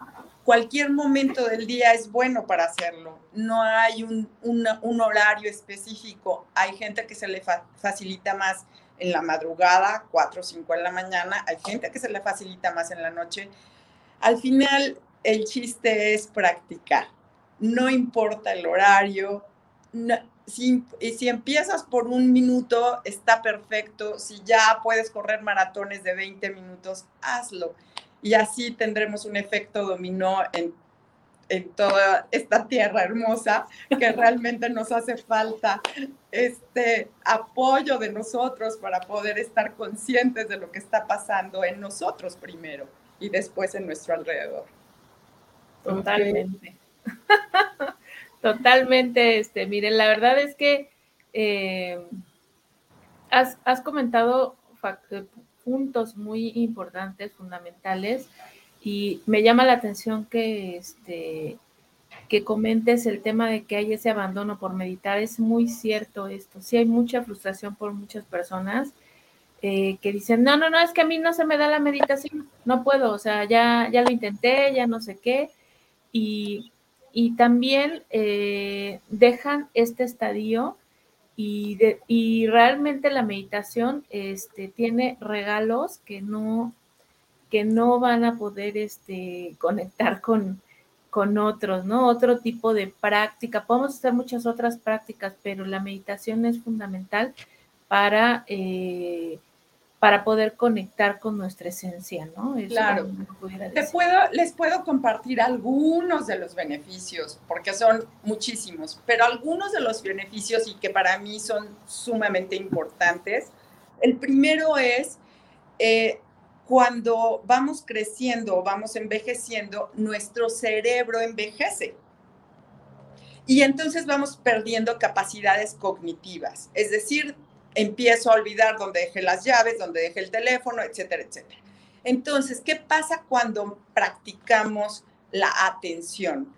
[0.45, 3.19] cualquier momento del día es bueno para hacerlo.
[3.33, 6.47] No hay un, horario específico.
[6.55, 7.43] Hay gente que se le
[7.77, 8.64] facilita más
[8.99, 11.45] en la madrugada, 4 o 5 de la mañana.
[11.47, 13.49] Hay gente que se le facilita más en la noche.
[14.21, 17.09] Al final, el chiste es practicar.
[17.59, 19.45] No importa el horario.
[20.47, 24.19] si, y si empiezas por un minuto, está perfecto.
[24.19, 27.75] Si ya puedes correr maratones de 20 minutos, hazlo
[28.21, 30.75] y así tendremos un efecto dominó en
[31.49, 35.81] en toda esta tierra hermosa que realmente nos hace falta
[36.31, 42.37] este apoyo de nosotros para poder estar conscientes de lo que está pasando en nosotros
[42.37, 42.87] primero
[43.21, 44.66] y después en nuestro alrededor.
[45.83, 46.77] Totalmente.
[48.43, 50.91] Totalmente, este, miren, la verdad es que
[51.33, 52.01] eh,
[53.31, 54.55] has, has, comentado
[55.11, 55.25] eh,
[55.64, 58.29] puntos muy importantes, fundamentales,
[58.83, 61.59] y me llama la atención que, este,
[62.29, 65.19] que comentes el tema de que hay ese abandono por meditar.
[65.19, 66.62] Es muy cierto esto.
[66.62, 68.93] Sí hay mucha frustración por muchas personas
[69.63, 71.81] eh, que dicen, no, no, no, es que a mí no se me da la
[71.81, 75.51] meditación, no puedo, o sea, ya, ya lo intenté, ya no sé qué.
[76.13, 76.73] Y,
[77.13, 80.77] y también eh, dejan este estadio
[81.37, 86.73] y, y realmente la meditación este, tiene regalos que no,
[87.51, 90.61] que no van a poder este, conectar con,
[91.11, 92.07] con otros, ¿no?
[92.07, 93.65] Otro tipo de práctica.
[93.65, 97.35] Podemos hacer muchas otras prácticas, pero la meditación es fundamental
[97.89, 99.39] para, eh,
[99.99, 102.55] para poder conectar con nuestra esencia, ¿no?
[102.69, 103.11] claro.
[103.75, 109.81] Te puedo, les puedo compartir algunos de los beneficios, porque son muchísimos, pero algunos de
[109.81, 113.49] los beneficios y que para mí son sumamente importantes.
[114.01, 115.19] El primero es
[115.81, 116.21] eh,
[116.65, 121.97] cuando vamos creciendo, vamos envejeciendo, nuestro cerebro envejece.
[123.47, 127.35] Y entonces vamos perdiendo capacidades cognitivas, es decir,
[127.79, 131.61] empiezo a olvidar dónde dejé las llaves, dónde dejé el teléfono, etcétera, etcétera.
[132.03, 136.53] Entonces, ¿qué pasa cuando practicamos la atención?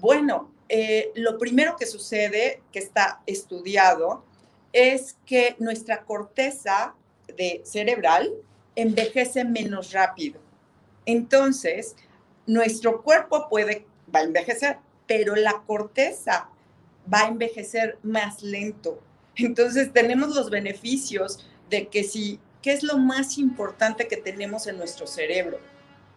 [0.00, 4.24] Bueno, eh, lo primero que sucede, que está estudiado,
[4.72, 6.94] es que nuestra corteza
[7.36, 8.30] de cerebral
[8.74, 10.40] envejece menos rápido.
[11.06, 11.96] Entonces,
[12.46, 16.50] nuestro cuerpo puede, va a envejecer, pero la corteza
[17.12, 19.00] va a envejecer más lento.
[19.36, 24.78] Entonces, tenemos los beneficios de que si, ¿qué es lo más importante que tenemos en
[24.78, 25.58] nuestro cerebro?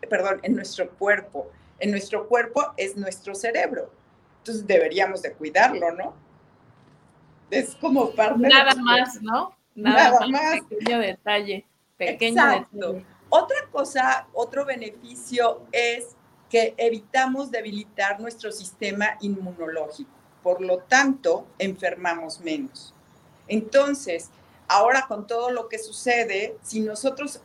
[0.09, 1.51] Perdón, en nuestro cuerpo.
[1.79, 3.91] En nuestro cuerpo es nuestro cerebro.
[4.39, 6.13] Entonces, deberíamos de cuidarlo, ¿no?
[7.51, 9.55] Es como parte Nada más, ¿no?
[9.75, 10.61] Nada, más.
[10.69, 11.65] Pequeño detalle.
[11.97, 13.01] Exacto.
[13.29, 16.15] Otra cosa, otro beneficio es
[16.49, 20.09] que evitamos debilitar nuestro sistema inmunológico.
[20.41, 22.93] Por lo tanto, enfermamos menos.
[23.49, 24.29] Entonces,
[24.67, 27.41] ahora con todo lo que sucede, si nosotros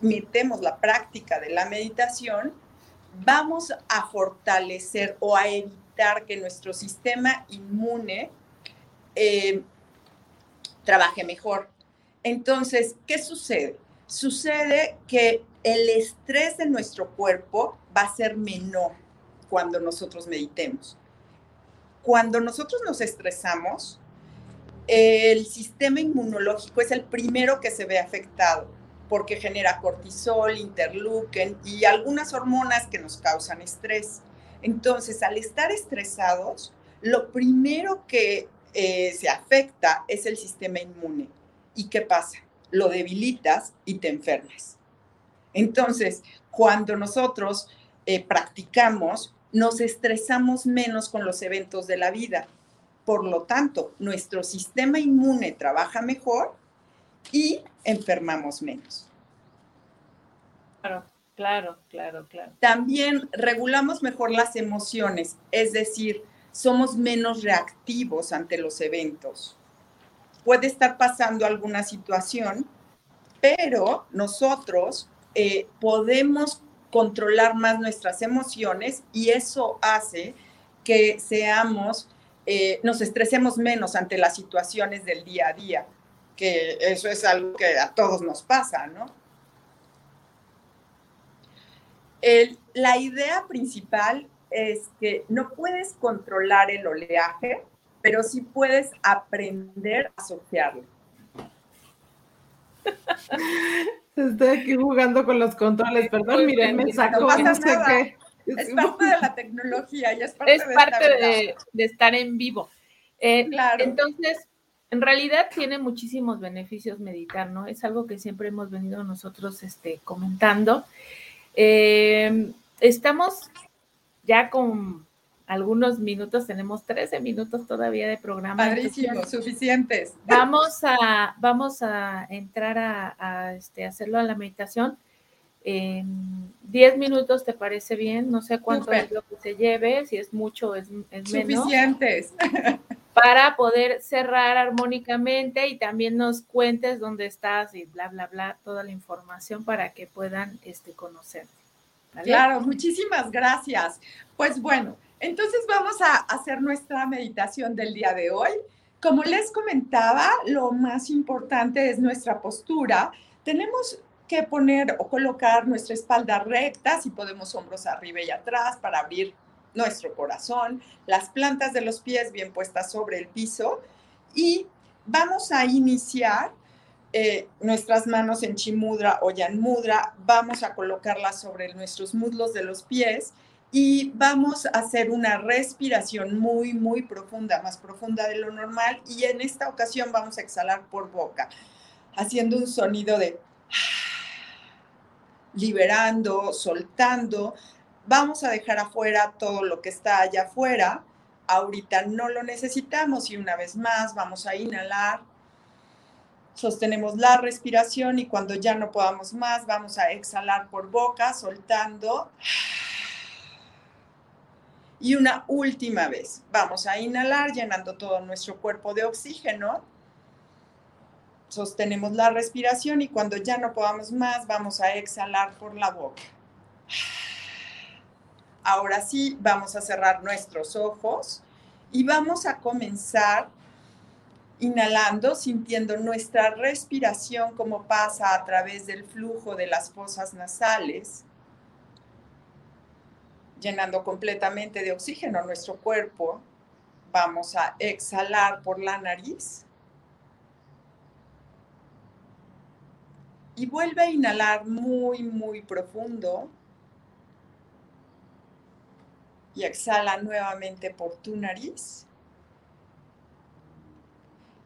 [0.00, 2.52] metemos la práctica de la meditación,
[3.24, 8.30] vamos a fortalecer o a evitar que nuestro sistema inmune
[9.14, 9.62] eh,
[10.84, 11.68] trabaje mejor.
[12.22, 13.78] Entonces, ¿qué sucede?
[14.06, 18.92] Sucede que el estrés de nuestro cuerpo va a ser menor
[19.48, 20.96] cuando nosotros meditemos.
[22.02, 24.00] Cuando nosotros nos estresamos,
[24.92, 28.68] el sistema inmunológico es el primero que se ve afectado
[29.08, 34.20] porque genera cortisol, interleukin y algunas hormonas que nos causan estrés.
[34.60, 41.28] Entonces, al estar estresados, lo primero que eh, se afecta es el sistema inmune.
[41.74, 42.38] ¿Y qué pasa?
[42.70, 44.76] Lo debilitas y te enfermas.
[45.54, 47.68] Entonces, cuando nosotros
[48.04, 52.46] eh, practicamos, nos estresamos menos con los eventos de la vida.
[53.04, 56.54] Por lo tanto, nuestro sistema inmune trabaja mejor
[57.30, 59.08] y enfermamos menos.
[60.80, 62.52] Claro, claro, claro, claro.
[62.60, 66.22] También regulamos mejor las emociones, es decir,
[66.52, 69.56] somos menos reactivos ante los eventos
[70.44, 72.66] puede estar pasando alguna situación,
[73.40, 80.34] pero nosotros eh, podemos controlar más nuestras emociones y eso hace
[80.84, 82.08] que seamos,
[82.46, 85.86] eh, nos estresemos menos ante las situaciones del día a día,
[86.36, 89.06] que eso es algo que a todos nos pasa, ¿no?
[92.74, 97.64] la idea principal es que no puedes controlar el oleaje,
[98.00, 100.84] pero sí puedes aprender a surfearlo.
[104.16, 107.20] Estoy aquí jugando con los controles, perdón, miren, me sacó.
[107.20, 107.88] No pasa nada.
[108.46, 111.08] Es parte de la tecnología y es parte, es de, parte
[111.72, 112.70] de, estar en vivo.
[113.18, 113.84] Eh, claro.
[113.84, 114.48] Entonces,
[114.90, 117.66] en realidad tiene muchísimos beneficios meditar, ¿no?
[117.66, 120.84] Es algo que siempre hemos venido nosotros este, comentando.
[121.54, 123.50] Eh, estamos
[124.24, 125.06] ya con
[125.46, 128.56] algunos minutos, tenemos 13 minutos todavía de programa.
[128.56, 130.14] Padrísimo, suficientes.
[130.24, 132.78] Vamos a, vamos a entrar
[133.18, 134.96] a, este, hacerlo a la meditación,
[135.64, 138.30] en 10 minutos, ¿te parece bien?
[138.30, 141.64] No sé cuánto es lo que se lleve, si es mucho o es, es menos.
[141.64, 142.34] Suficientes.
[143.14, 148.82] Para poder cerrar armónicamente y también nos cuentes dónde estás y bla, bla, bla, toda
[148.82, 151.52] la información para que puedan este, conocerte.
[152.22, 154.00] Claro, muchísimas gracias.
[154.36, 158.50] Pues bueno, entonces vamos a hacer nuestra meditación del día de hoy.
[159.00, 163.12] Como les comentaba, lo más importante es nuestra postura.
[163.44, 163.98] Tenemos
[164.32, 169.34] que poner o colocar nuestra espalda recta, si podemos hombros arriba y atrás para abrir
[169.74, 173.82] nuestro corazón, las plantas de los pies bien puestas sobre el piso.
[174.34, 174.66] Y
[175.04, 176.50] vamos a iniciar
[177.12, 182.84] eh, nuestras manos en chimudra o yanmudra, vamos a colocarlas sobre nuestros muslos de los
[182.84, 183.34] pies
[183.70, 189.24] y vamos a hacer una respiración muy, muy profunda, más profunda de lo normal y
[189.24, 191.50] en esta ocasión vamos a exhalar por boca,
[192.16, 193.38] haciendo un sonido de
[195.54, 197.54] liberando, soltando.
[198.06, 201.04] Vamos a dejar afuera todo lo que está allá afuera.
[201.46, 205.20] Ahorita no lo necesitamos y una vez más vamos a inhalar
[206.54, 212.30] sostenemos la respiración y cuando ya no podamos más, vamos a exhalar por boca, soltando.
[215.00, 219.82] Y una última vez, vamos a inhalar llenando todo nuestro cuerpo de oxígeno.
[221.52, 226.22] Sostenemos la respiración y cuando ya no podamos más, vamos a exhalar por la boca.
[228.62, 231.42] Ahora sí, vamos a cerrar nuestros ojos
[231.90, 233.50] y vamos a comenzar
[234.60, 241.22] inhalando, sintiendo nuestra respiración como pasa a través del flujo de las fosas nasales,
[243.60, 246.40] llenando completamente de oxígeno nuestro cuerpo.
[247.12, 249.66] Vamos a exhalar por la nariz.
[253.62, 256.50] Y vuelve a inhalar muy, muy profundo.
[259.54, 262.04] Y exhala nuevamente por tu nariz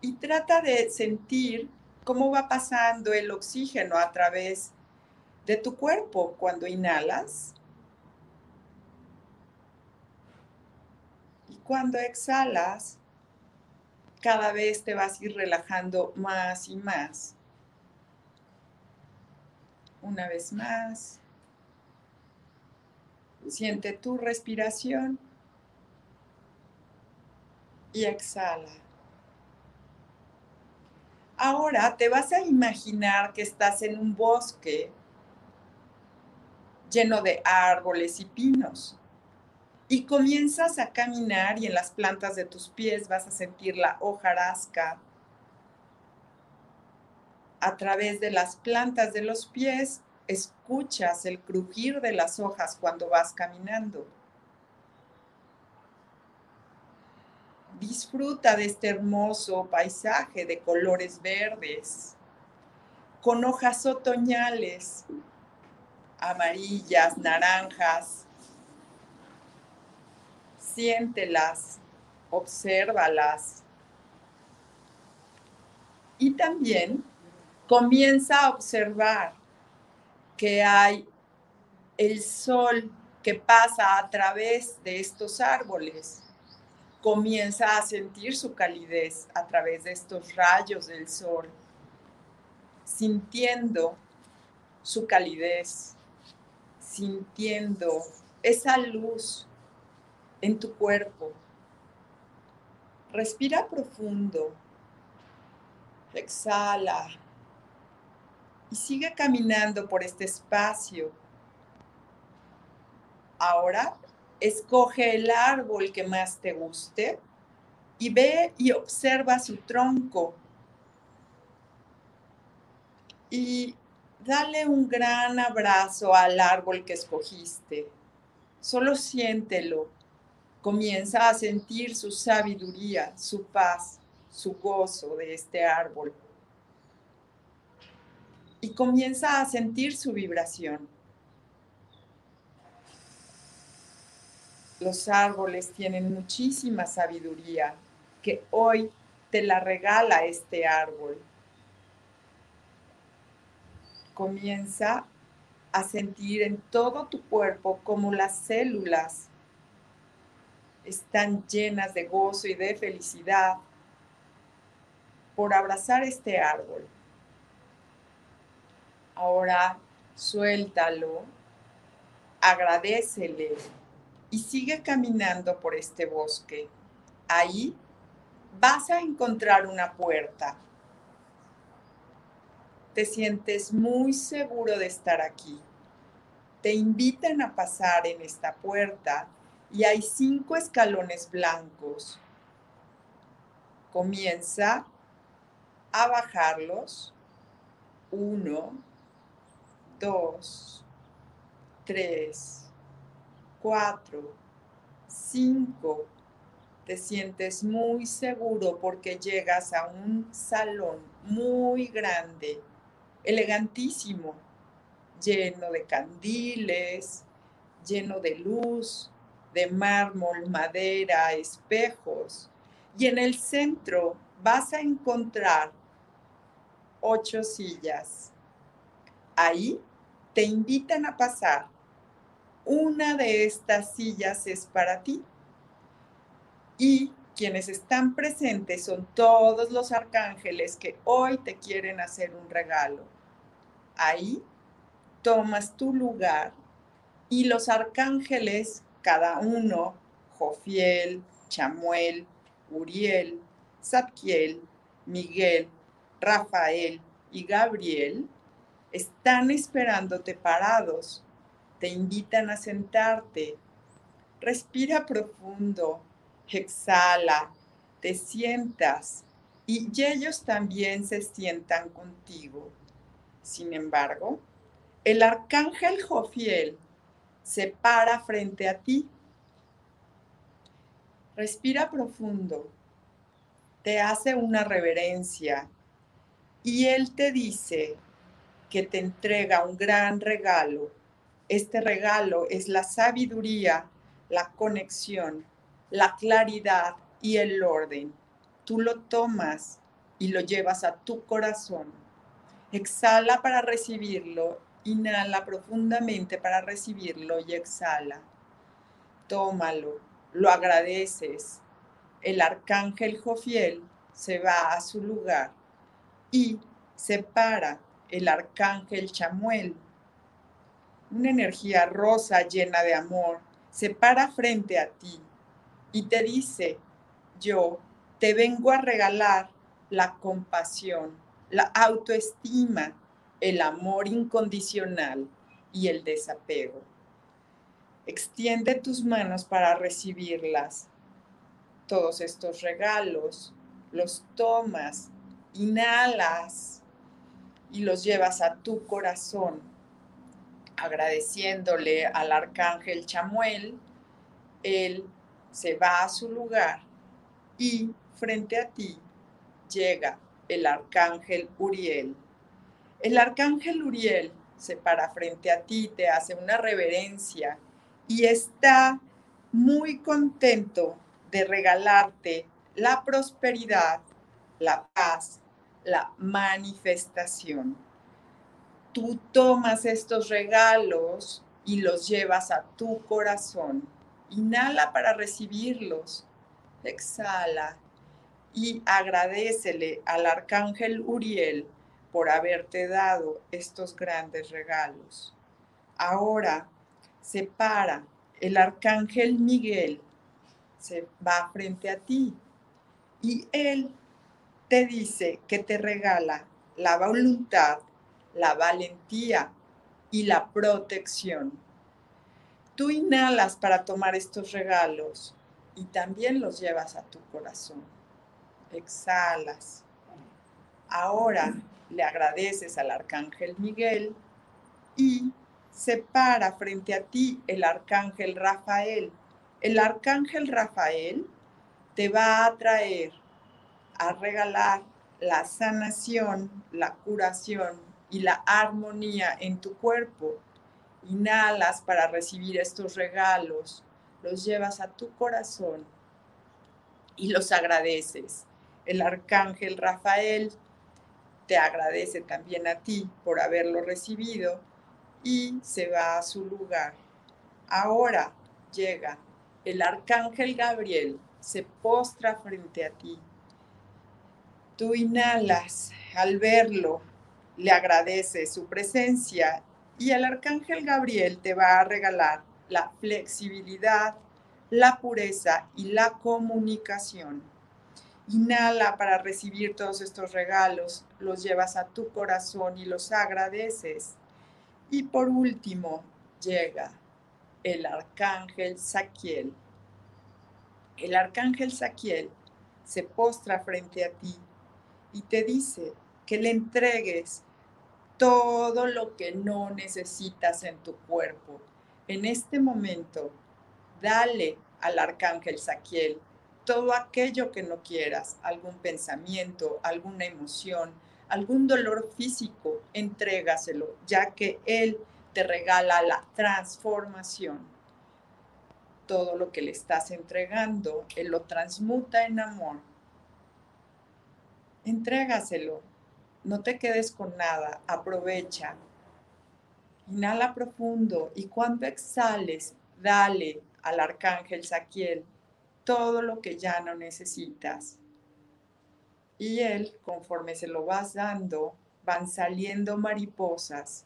[0.00, 1.68] y trata de sentir
[2.04, 4.70] cómo va pasando el oxígeno a través
[5.44, 7.52] de tu cuerpo cuando inhalas
[11.50, 12.96] y cuando exhalas,
[14.22, 17.35] cada vez te vas a ir relajando más y más.
[20.06, 21.18] Una vez más,
[23.48, 25.18] siente tu respiración
[27.92, 28.70] y exhala.
[31.36, 34.92] Ahora te vas a imaginar que estás en un bosque
[36.88, 38.96] lleno de árboles y pinos.
[39.88, 43.96] Y comienzas a caminar y en las plantas de tus pies vas a sentir la
[43.98, 45.00] hojarasca.
[47.60, 53.08] A través de las plantas de los pies escuchas el crujir de las hojas cuando
[53.08, 54.06] vas caminando.
[57.80, 62.16] Disfruta de este hermoso paisaje de colores verdes,
[63.20, 65.04] con hojas otoñales,
[66.18, 68.24] amarillas, naranjas.
[70.58, 71.78] Siéntelas,
[72.30, 73.62] obsérvalas.
[76.18, 77.04] Y también
[77.66, 79.34] comienza a observar
[80.36, 81.08] que hay
[81.96, 82.90] el sol
[83.22, 86.22] que pasa a través de estos árboles.
[87.02, 91.48] Comienza a sentir su calidez a través de estos rayos del sol,
[92.84, 93.96] sintiendo
[94.82, 95.94] su calidez,
[96.80, 98.02] sintiendo
[98.42, 99.46] esa luz
[100.40, 101.32] en tu cuerpo.
[103.12, 104.52] Respira profundo,
[106.12, 107.08] exhala
[108.70, 111.12] y sigue caminando por este espacio.
[113.38, 113.96] Ahora
[114.40, 117.18] escoge el árbol que más te guste
[117.98, 120.34] y ve y observa su tronco.
[123.30, 123.74] Y
[124.24, 127.88] dale un gran abrazo al árbol que escogiste.
[128.60, 129.88] Solo siéntelo.
[130.60, 134.00] Comienza a sentir su sabiduría, su paz,
[134.30, 136.12] su gozo de este árbol.
[138.60, 140.88] Y comienza a sentir su vibración.
[144.80, 147.74] Los árboles tienen muchísima sabiduría
[148.22, 148.90] que hoy
[149.30, 151.18] te la regala este árbol.
[154.14, 155.04] Comienza
[155.72, 159.28] a sentir en todo tu cuerpo como las células
[160.86, 163.56] están llenas de gozo y de felicidad
[165.34, 166.86] por abrazar este árbol.
[169.16, 169.78] Ahora
[170.14, 171.24] suéltalo,
[172.40, 173.56] agradecele
[174.30, 176.68] y sigue caminando por este bosque.
[177.26, 177.74] Ahí
[178.60, 180.54] vas a encontrar una puerta.
[182.92, 185.60] Te sientes muy seguro de estar aquí.
[186.60, 189.28] Te invitan a pasar en esta puerta
[189.72, 192.20] y hay cinco escalones blancos.
[193.92, 194.84] Comienza
[195.90, 197.14] a bajarlos.
[198.10, 198.72] Uno,
[199.98, 200.84] dos,
[201.84, 202.66] tres,
[203.60, 204.34] cuatro,
[205.08, 206.06] cinco.
[206.84, 212.60] Te sientes muy seguro porque llegas a un salón muy grande,
[213.24, 214.34] elegantísimo,
[215.20, 217.24] lleno de candiles,
[217.84, 219.10] lleno de luz,
[219.52, 222.48] de mármol, madera, espejos.
[222.96, 225.72] Y en el centro vas a encontrar
[227.00, 228.32] ocho sillas
[229.36, 229.78] Ahí
[230.36, 231.66] te invitan a pasar.
[232.66, 235.24] Una de estas sillas es para ti.
[236.76, 243.02] Y quienes están presentes son todos los arcángeles que hoy te quieren hacer un regalo.
[243.96, 244.42] Ahí
[245.22, 246.52] tomas tu lugar
[247.30, 249.94] y los arcángeles, cada uno,
[250.38, 252.26] Jofiel, Chamuel,
[252.70, 253.40] Uriel,
[253.82, 254.60] Zadkiel,
[255.06, 255.66] Miguel,
[256.20, 257.00] Rafael
[257.32, 258.28] y Gabriel,
[258.96, 261.22] están esperándote parados,
[261.78, 263.56] te invitan a sentarte.
[264.40, 266.00] Respira profundo,
[266.48, 267.50] exhala,
[268.00, 269.24] te sientas
[269.66, 272.70] y ellos también se sientan contigo.
[273.42, 274.40] Sin embargo,
[275.04, 276.78] el arcángel Jofiel
[277.42, 279.08] se para frente a ti.
[281.36, 282.70] Respira profundo,
[283.82, 285.68] te hace una reverencia
[286.62, 287.96] y él te dice,
[288.70, 290.90] que te entrega un gran regalo.
[291.48, 293.86] Este regalo es la sabiduría,
[294.28, 295.44] la conexión,
[295.90, 298.12] la claridad y el orden.
[298.64, 299.78] Tú lo tomas
[300.18, 301.92] y lo llevas a tu corazón.
[302.72, 308.20] Exhala para recibirlo, inhala profundamente para recibirlo y exhala.
[309.28, 310.00] Tómalo,
[310.32, 311.60] lo agradeces.
[312.22, 315.52] El arcángel Jofiel se va a su lugar
[316.30, 316.58] y
[316.96, 317.78] se para
[318.08, 319.74] el arcángel Chamuel.
[321.10, 323.40] Una energía rosa llena de amor
[323.70, 325.20] se para frente a ti
[325.92, 326.78] y te dice,
[327.40, 327.78] yo
[328.18, 329.50] te vengo a regalar
[329.90, 331.16] la compasión,
[331.50, 332.92] la autoestima,
[333.40, 335.28] el amor incondicional
[335.72, 336.82] y el desapego.
[338.06, 340.88] Extiende tus manos para recibirlas.
[341.86, 343.52] Todos estos regalos
[343.92, 345.10] los tomas,
[345.54, 346.75] inhalas
[347.72, 349.60] y los llevas a tu corazón,
[350.76, 353.78] agradeciéndole al arcángel Chamuel,
[354.62, 355.04] él
[355.50, 356.80] se va a su lugar
[357.58, 358.98] y frente a ti
[359.70, 362.14] llega el arcángel Uriel.
[363.00, 367.58] El arcángel Uriel se para frente a ti, te hace una reverencia
[368.08, 369.00] y está
[369.52, 370.96] muy contento
[371.30, 374.00] de regalarte la prosperidad,
[374.58, 375.40] la paz
[375.86, 377.76] la manifestación.
[378.92, 383.86] Tú tomas estos regalos y los llevas a tu corazón.
[384.30, 386.26] Inhala para recibirlos.
[386.82, 387.76] Exhala
[388.52, 391.68] y agradecele al arcángel Uriel
[392.10, 395.34] por haberte dado estos grandes regalos.
[395.96, 396.68] Ahora
[397.20, 398.04] se para
[398.40, 400.00] el arcángel Miguel,
[400.78, 402.34] se va frente a ti
[403.22, 403.94] y él
[404.68, 406.44] te dice que te regala
[406.76, 407.78] la voluntad,
[408.34, 409.50] la valentía
[410.10, 411.52] y la protección.
[412.74, 415.34] Tú inhalas para tomar estos regalos
[415.74, 417.82] y también los llevas a tu corazón.
[418.72, 419.82] Exhalas.
[420.88, 421.54] Ahora
[421.90, 424.14] le agradeces al arcángel Miguel
[424.96, 425.32] y
[425.70, 429.12] se para frente a ti el arcángel Rafael.
[429.60, 431.26] El arcángel Rafael
[431.94, 433.12] te va a traer
[433.98, 434.82] a regalar
[435.20, 437.80] la sanación, la curación
[438.10, 440.38] y la armonía en tu cuerpo.
[441.08, 443.82] Inhalas para recibir estos regalos,
[444.22, 445.86] los llevas a tu corazón
[447.16, 448.44] y los agradeces.
[448.84, 450.52] El arcángel Rafael
[451.46, 454.60] te agradece también a ti por haberlo recibido
[455.22, 456.94] y se va a su lugar.
[457.68, 458.32] Ahora
[458.72, 459.18] llega
[459.64, 463.18] el arcángel Gabriel, se postra frente a ti
[464.76, 467.00] Tú inhalas al verlo,
[467.56, 469.62] le agradeces su presencia
[469.98, 474.14] Y el arcángel Gabriel te va a regalar la flexibilidad,
[474.68, 477.42] la pureza y la comunicación.
[478.28, 484.16] Inhala para recibir todos estos regalos, los llevas a tu corazón y los agradeces.
[484.90, 486.04] Y por último,
[486.42, 486.90] llega
[487.62, 489.54] el arcángel Saquiel.
[490.98, 492.28] El arcángel Saquiel
[492.84, 494.36] se postra frente a ti
[495.16, 495.94] y te dice
[496.26, 497.42] que le entregues
[498.18, 501.58] todo lo que no necesitas en tu cuerpo.
[502.06, 503.32] En este momento,
[504.02, 506.18] dale al arcángel Saquiel
[506.66, 510.92] todo aquello que no quieras, algún pensamiento, alguna emoción,
[511.28, 514.98] algún dolor físico, entrégaselo, ya que Él
[515.32, 517.60] te regala la transformación.
[519.06, 522.80] Todo lo que le estás entregando, Él lo transmuta en amor.
[524.86, 525.82] Entrégaselo,
[526.44, 528.76] no te quedes con nada, aprovecha.
[530.08, 535.24] Inhala profundo y cuando exhales, dale al arcángel Saquiel
[535.82, 537.98] todo lo que ya no necesitas.
[539.38, 541.74] Y él, conforme se lo vas dando,
[542.04, 544.04] van saliendo mariposas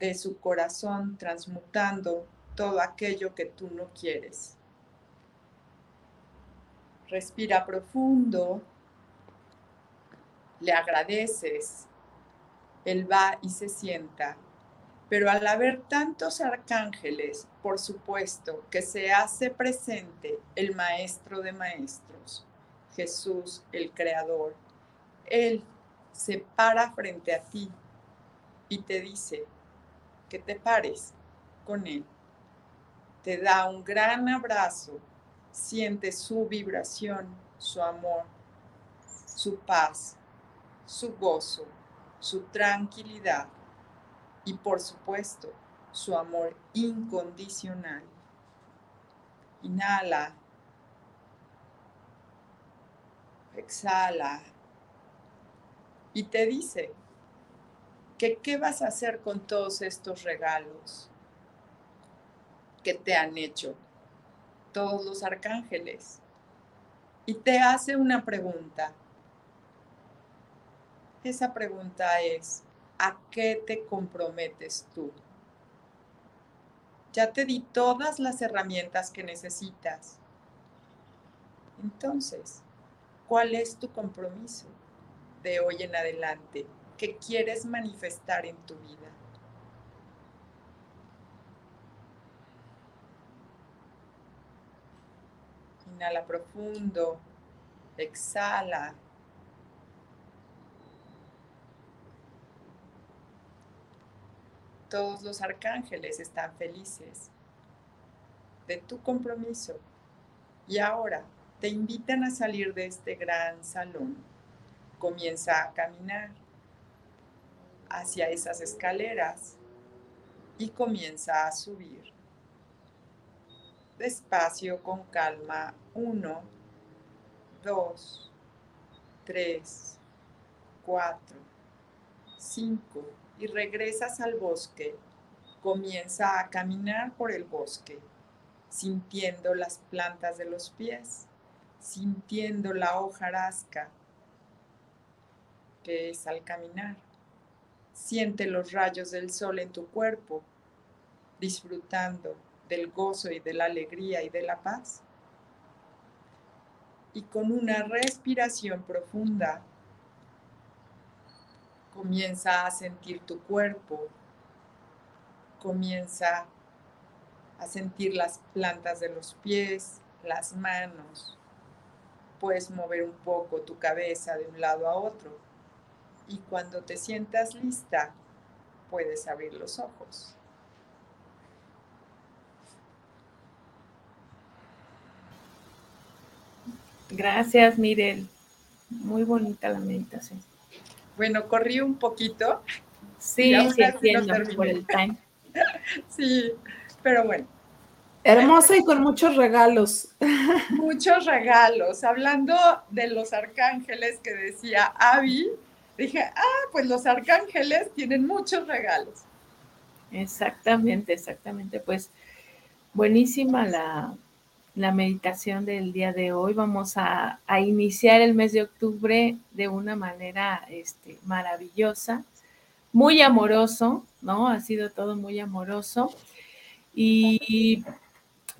[0.00, 2.26] de su corazón, transmutando
[2.56, 4.56] todo aquello que tú no quieres.
[7.08, 8.62] Respira profundo,
[10.60, 11.86] le agradeces,
[12.84, 14.36] él va y se sienta
[15.08, 22.44] pero al haber tantos arcángeles, por supuesto que se hace presente el Maestro de Maestros,
[22.96, 24.56] Jesús el Creador.
[25.26, 25.62] Él
[26.12, 27.70] se para frente a ti
[28.68, 29.44] y te dice
[30.28, 31.14] que te pares
[31.64, 32.04] con Él.
[33.22, 34.98] Te da un gran abrazo,
[35.52, 37.28] siente su vibración,
[37.58, 38.24] su amor,
[39.24, 40.16] su paz,
[40.86, 41.66] su gozo,
[42.20, 43.48] su tranquilidad
[44.44, 45.52] y por supuesto
[45.90, 48.04] su amor incondicional.
[49.62, 50.34] Inhala.
[53.56, 54.42] Exhala.
[56.12, 56.92] Y te dice
[58.18, 61.10] que qué vas a hacer con todos estos regalos
[62.82, 63.74] que te han hecho
[64.72, 66.20] todos los arcángeles.
[67.24, 68.92] Y te hace una pregunta.
[71.26, 72.62] Esa pregunta es,
[73.00, 75.10] ¿a qué te comprometes tú?
[77.12, 80.20] Ya te di todas las herramientas que necesitas.
[81.82, 82.62] Entonces,
[83.26, 84.66] ¿cuál es tu compromiso
[85.42, 86.64] de hoy en adelante?
[86.96, 89.10] ¿Qué quieres manifestar en tu vida?
[95.92, 97.18] Inhala profundo,
[97.96, 98.94] exhala.
[104.88, 107.30] Todos los arcángeles están felices
[108.66, 109.78] de tu compromiso.
[110.68, 111.24] Y ahora
[111.60, 114.16] te invitan a salir de este gran salón.
[114.98, 116.30] Comienza a caminar
[117.88, 119.56] hacia esas escaleras
[120.58, 122.12] y comienza a subir.
[123.98, 125.74] Despacio, con calma.
[125.94, 126.42] Uno,
[127.62, 128.30] dos,
[129.24, 129.98] tres,
[130.84, 131.38] cuatro,
[132.36, 133.04] cinco
[133.38, 134.94] y regresas al bosque,
[135.62, 137.98] comienza a caminar por el bosque,
[138.68, 141.26] sintiendo las plantas de los pies,
[141.80, 143.88] sintiendo la hojarasca
[145.86, 146.96] que es al caminar.
[147.92, 150.42] Siente los rayos del sol en tu cuerpo,
[151.40, 152.34] disfrutando
[152.68, 155.02] del gozo y de la alegría y de la paz.
[157.14, 159.62] Y con una respiración profunda,
[161.96, 164.08] Comienza a sentir tu cuerpo,
[165.62, 166.46] comienza
[167.58, 171.38] a sentir las plantas de los pies, las manos.
[172.38, 175.38] Puedes mover un poco tu cabeza de un lado a otro
[176.28, 178.12] y cuando te sientas lista,
[178.90, 180.34] puedes abrir los ojos.
[187.08, 188.28] Gracias, Mirel.
[188.90, 190.42] Muy bonita la meditación.
[191.16, 192.62] Bueno, corrí un poquito.
[193.18, 195.16] Sí, sí, entiendo por el time.
[196.08, 196.52] sí,
[197.02, 197.46] pero bueno.
[198.24, 200.08] Hermosa y con muchos regalos.
[200.70, 202.02] Muchos regalos.
[202.02, 202.56] Hablando
[202.90, 205.48] de los arcángeles que decía Avi,
[205.96, 209.22] dije, ah, pues los arcángeles tienen muchos regalos.
[210.10, 211.78] Exactamente, exactamente.
[211.78, 212.10] Pues
[212.94, 214.16] buenísima la,
[214.76, 216.52] la meditación del día de hoy.
[216.52, 222.24] Vamos a, iniciar el mes de octubre de una manera este, maravillosa.
[222.92, 224.48] muy amoroso, ¿no?
[224.48, 226.10] Ha sido todo muy amoroso.
[226.94, 227.84] Y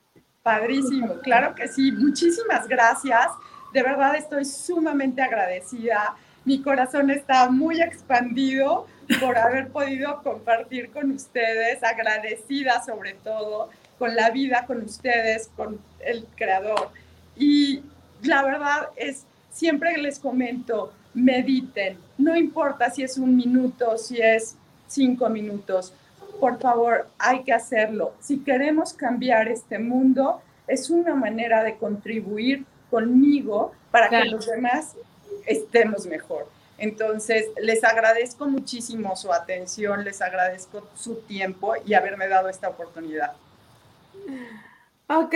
[0.44, 1.90] Padrísimo, claro que sí.
[1.90, 3.26] Muchísimas gracias.
[3.72, 6.14] De verdad estoy sumamente agradecida.
[6.44, 8.86] Mi corazón está muy expandido
[9.20, 15.80] por haber podido compartir con ustedes, agradecida sobre todo con la vida, con ustedes, con
[16.00, 16.90] el creador.
[17.36, 17.82] Y
[18.22, 24.56] la verdad es, siempre les comento, mediten, no importa si es un minuto, si es
[24.86, 25.92] cinco minutos,
[26.38, 28.14] por favor, hay que hacerlo.
[28.20, 34.94] Si queremos cambiar este mundo, es una manera de contribuir conmigo para que los demás
[35.46, 36.46] estemos mejor.
[36.78, 43.32] Entonces, les agradezco muchísimo su atención, les agradezco su tiempo y haberme dado esta oportunidad.
[45.08, 45.34] Ok,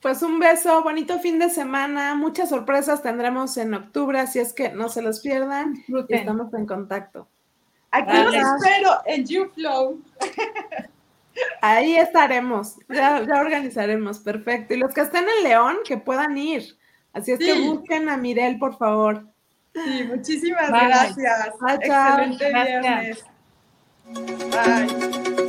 [0.00, 4.68] pues un beso, bonito fin de semana, muchas sorpresas tendremos en octubre, así es que
[4.68, 7.26] no se los pierdan y estamos en contacto.
[7.90, 10.02] Aquí los espero en YouFlow.
[11.62, 14.74] Ahí estaremos, ya, organizaremos, perfecto.
[14.74, 16.76] Y los que estén en León, que puedan ir.
[17.12, 19.26] Así es que busquen a Mirel, por favor.
[19.84, 21.50] Sí, muchísimas gracias.
[21.68, 23.24] Excelente viernes.
[24.50, 25.45] Bye.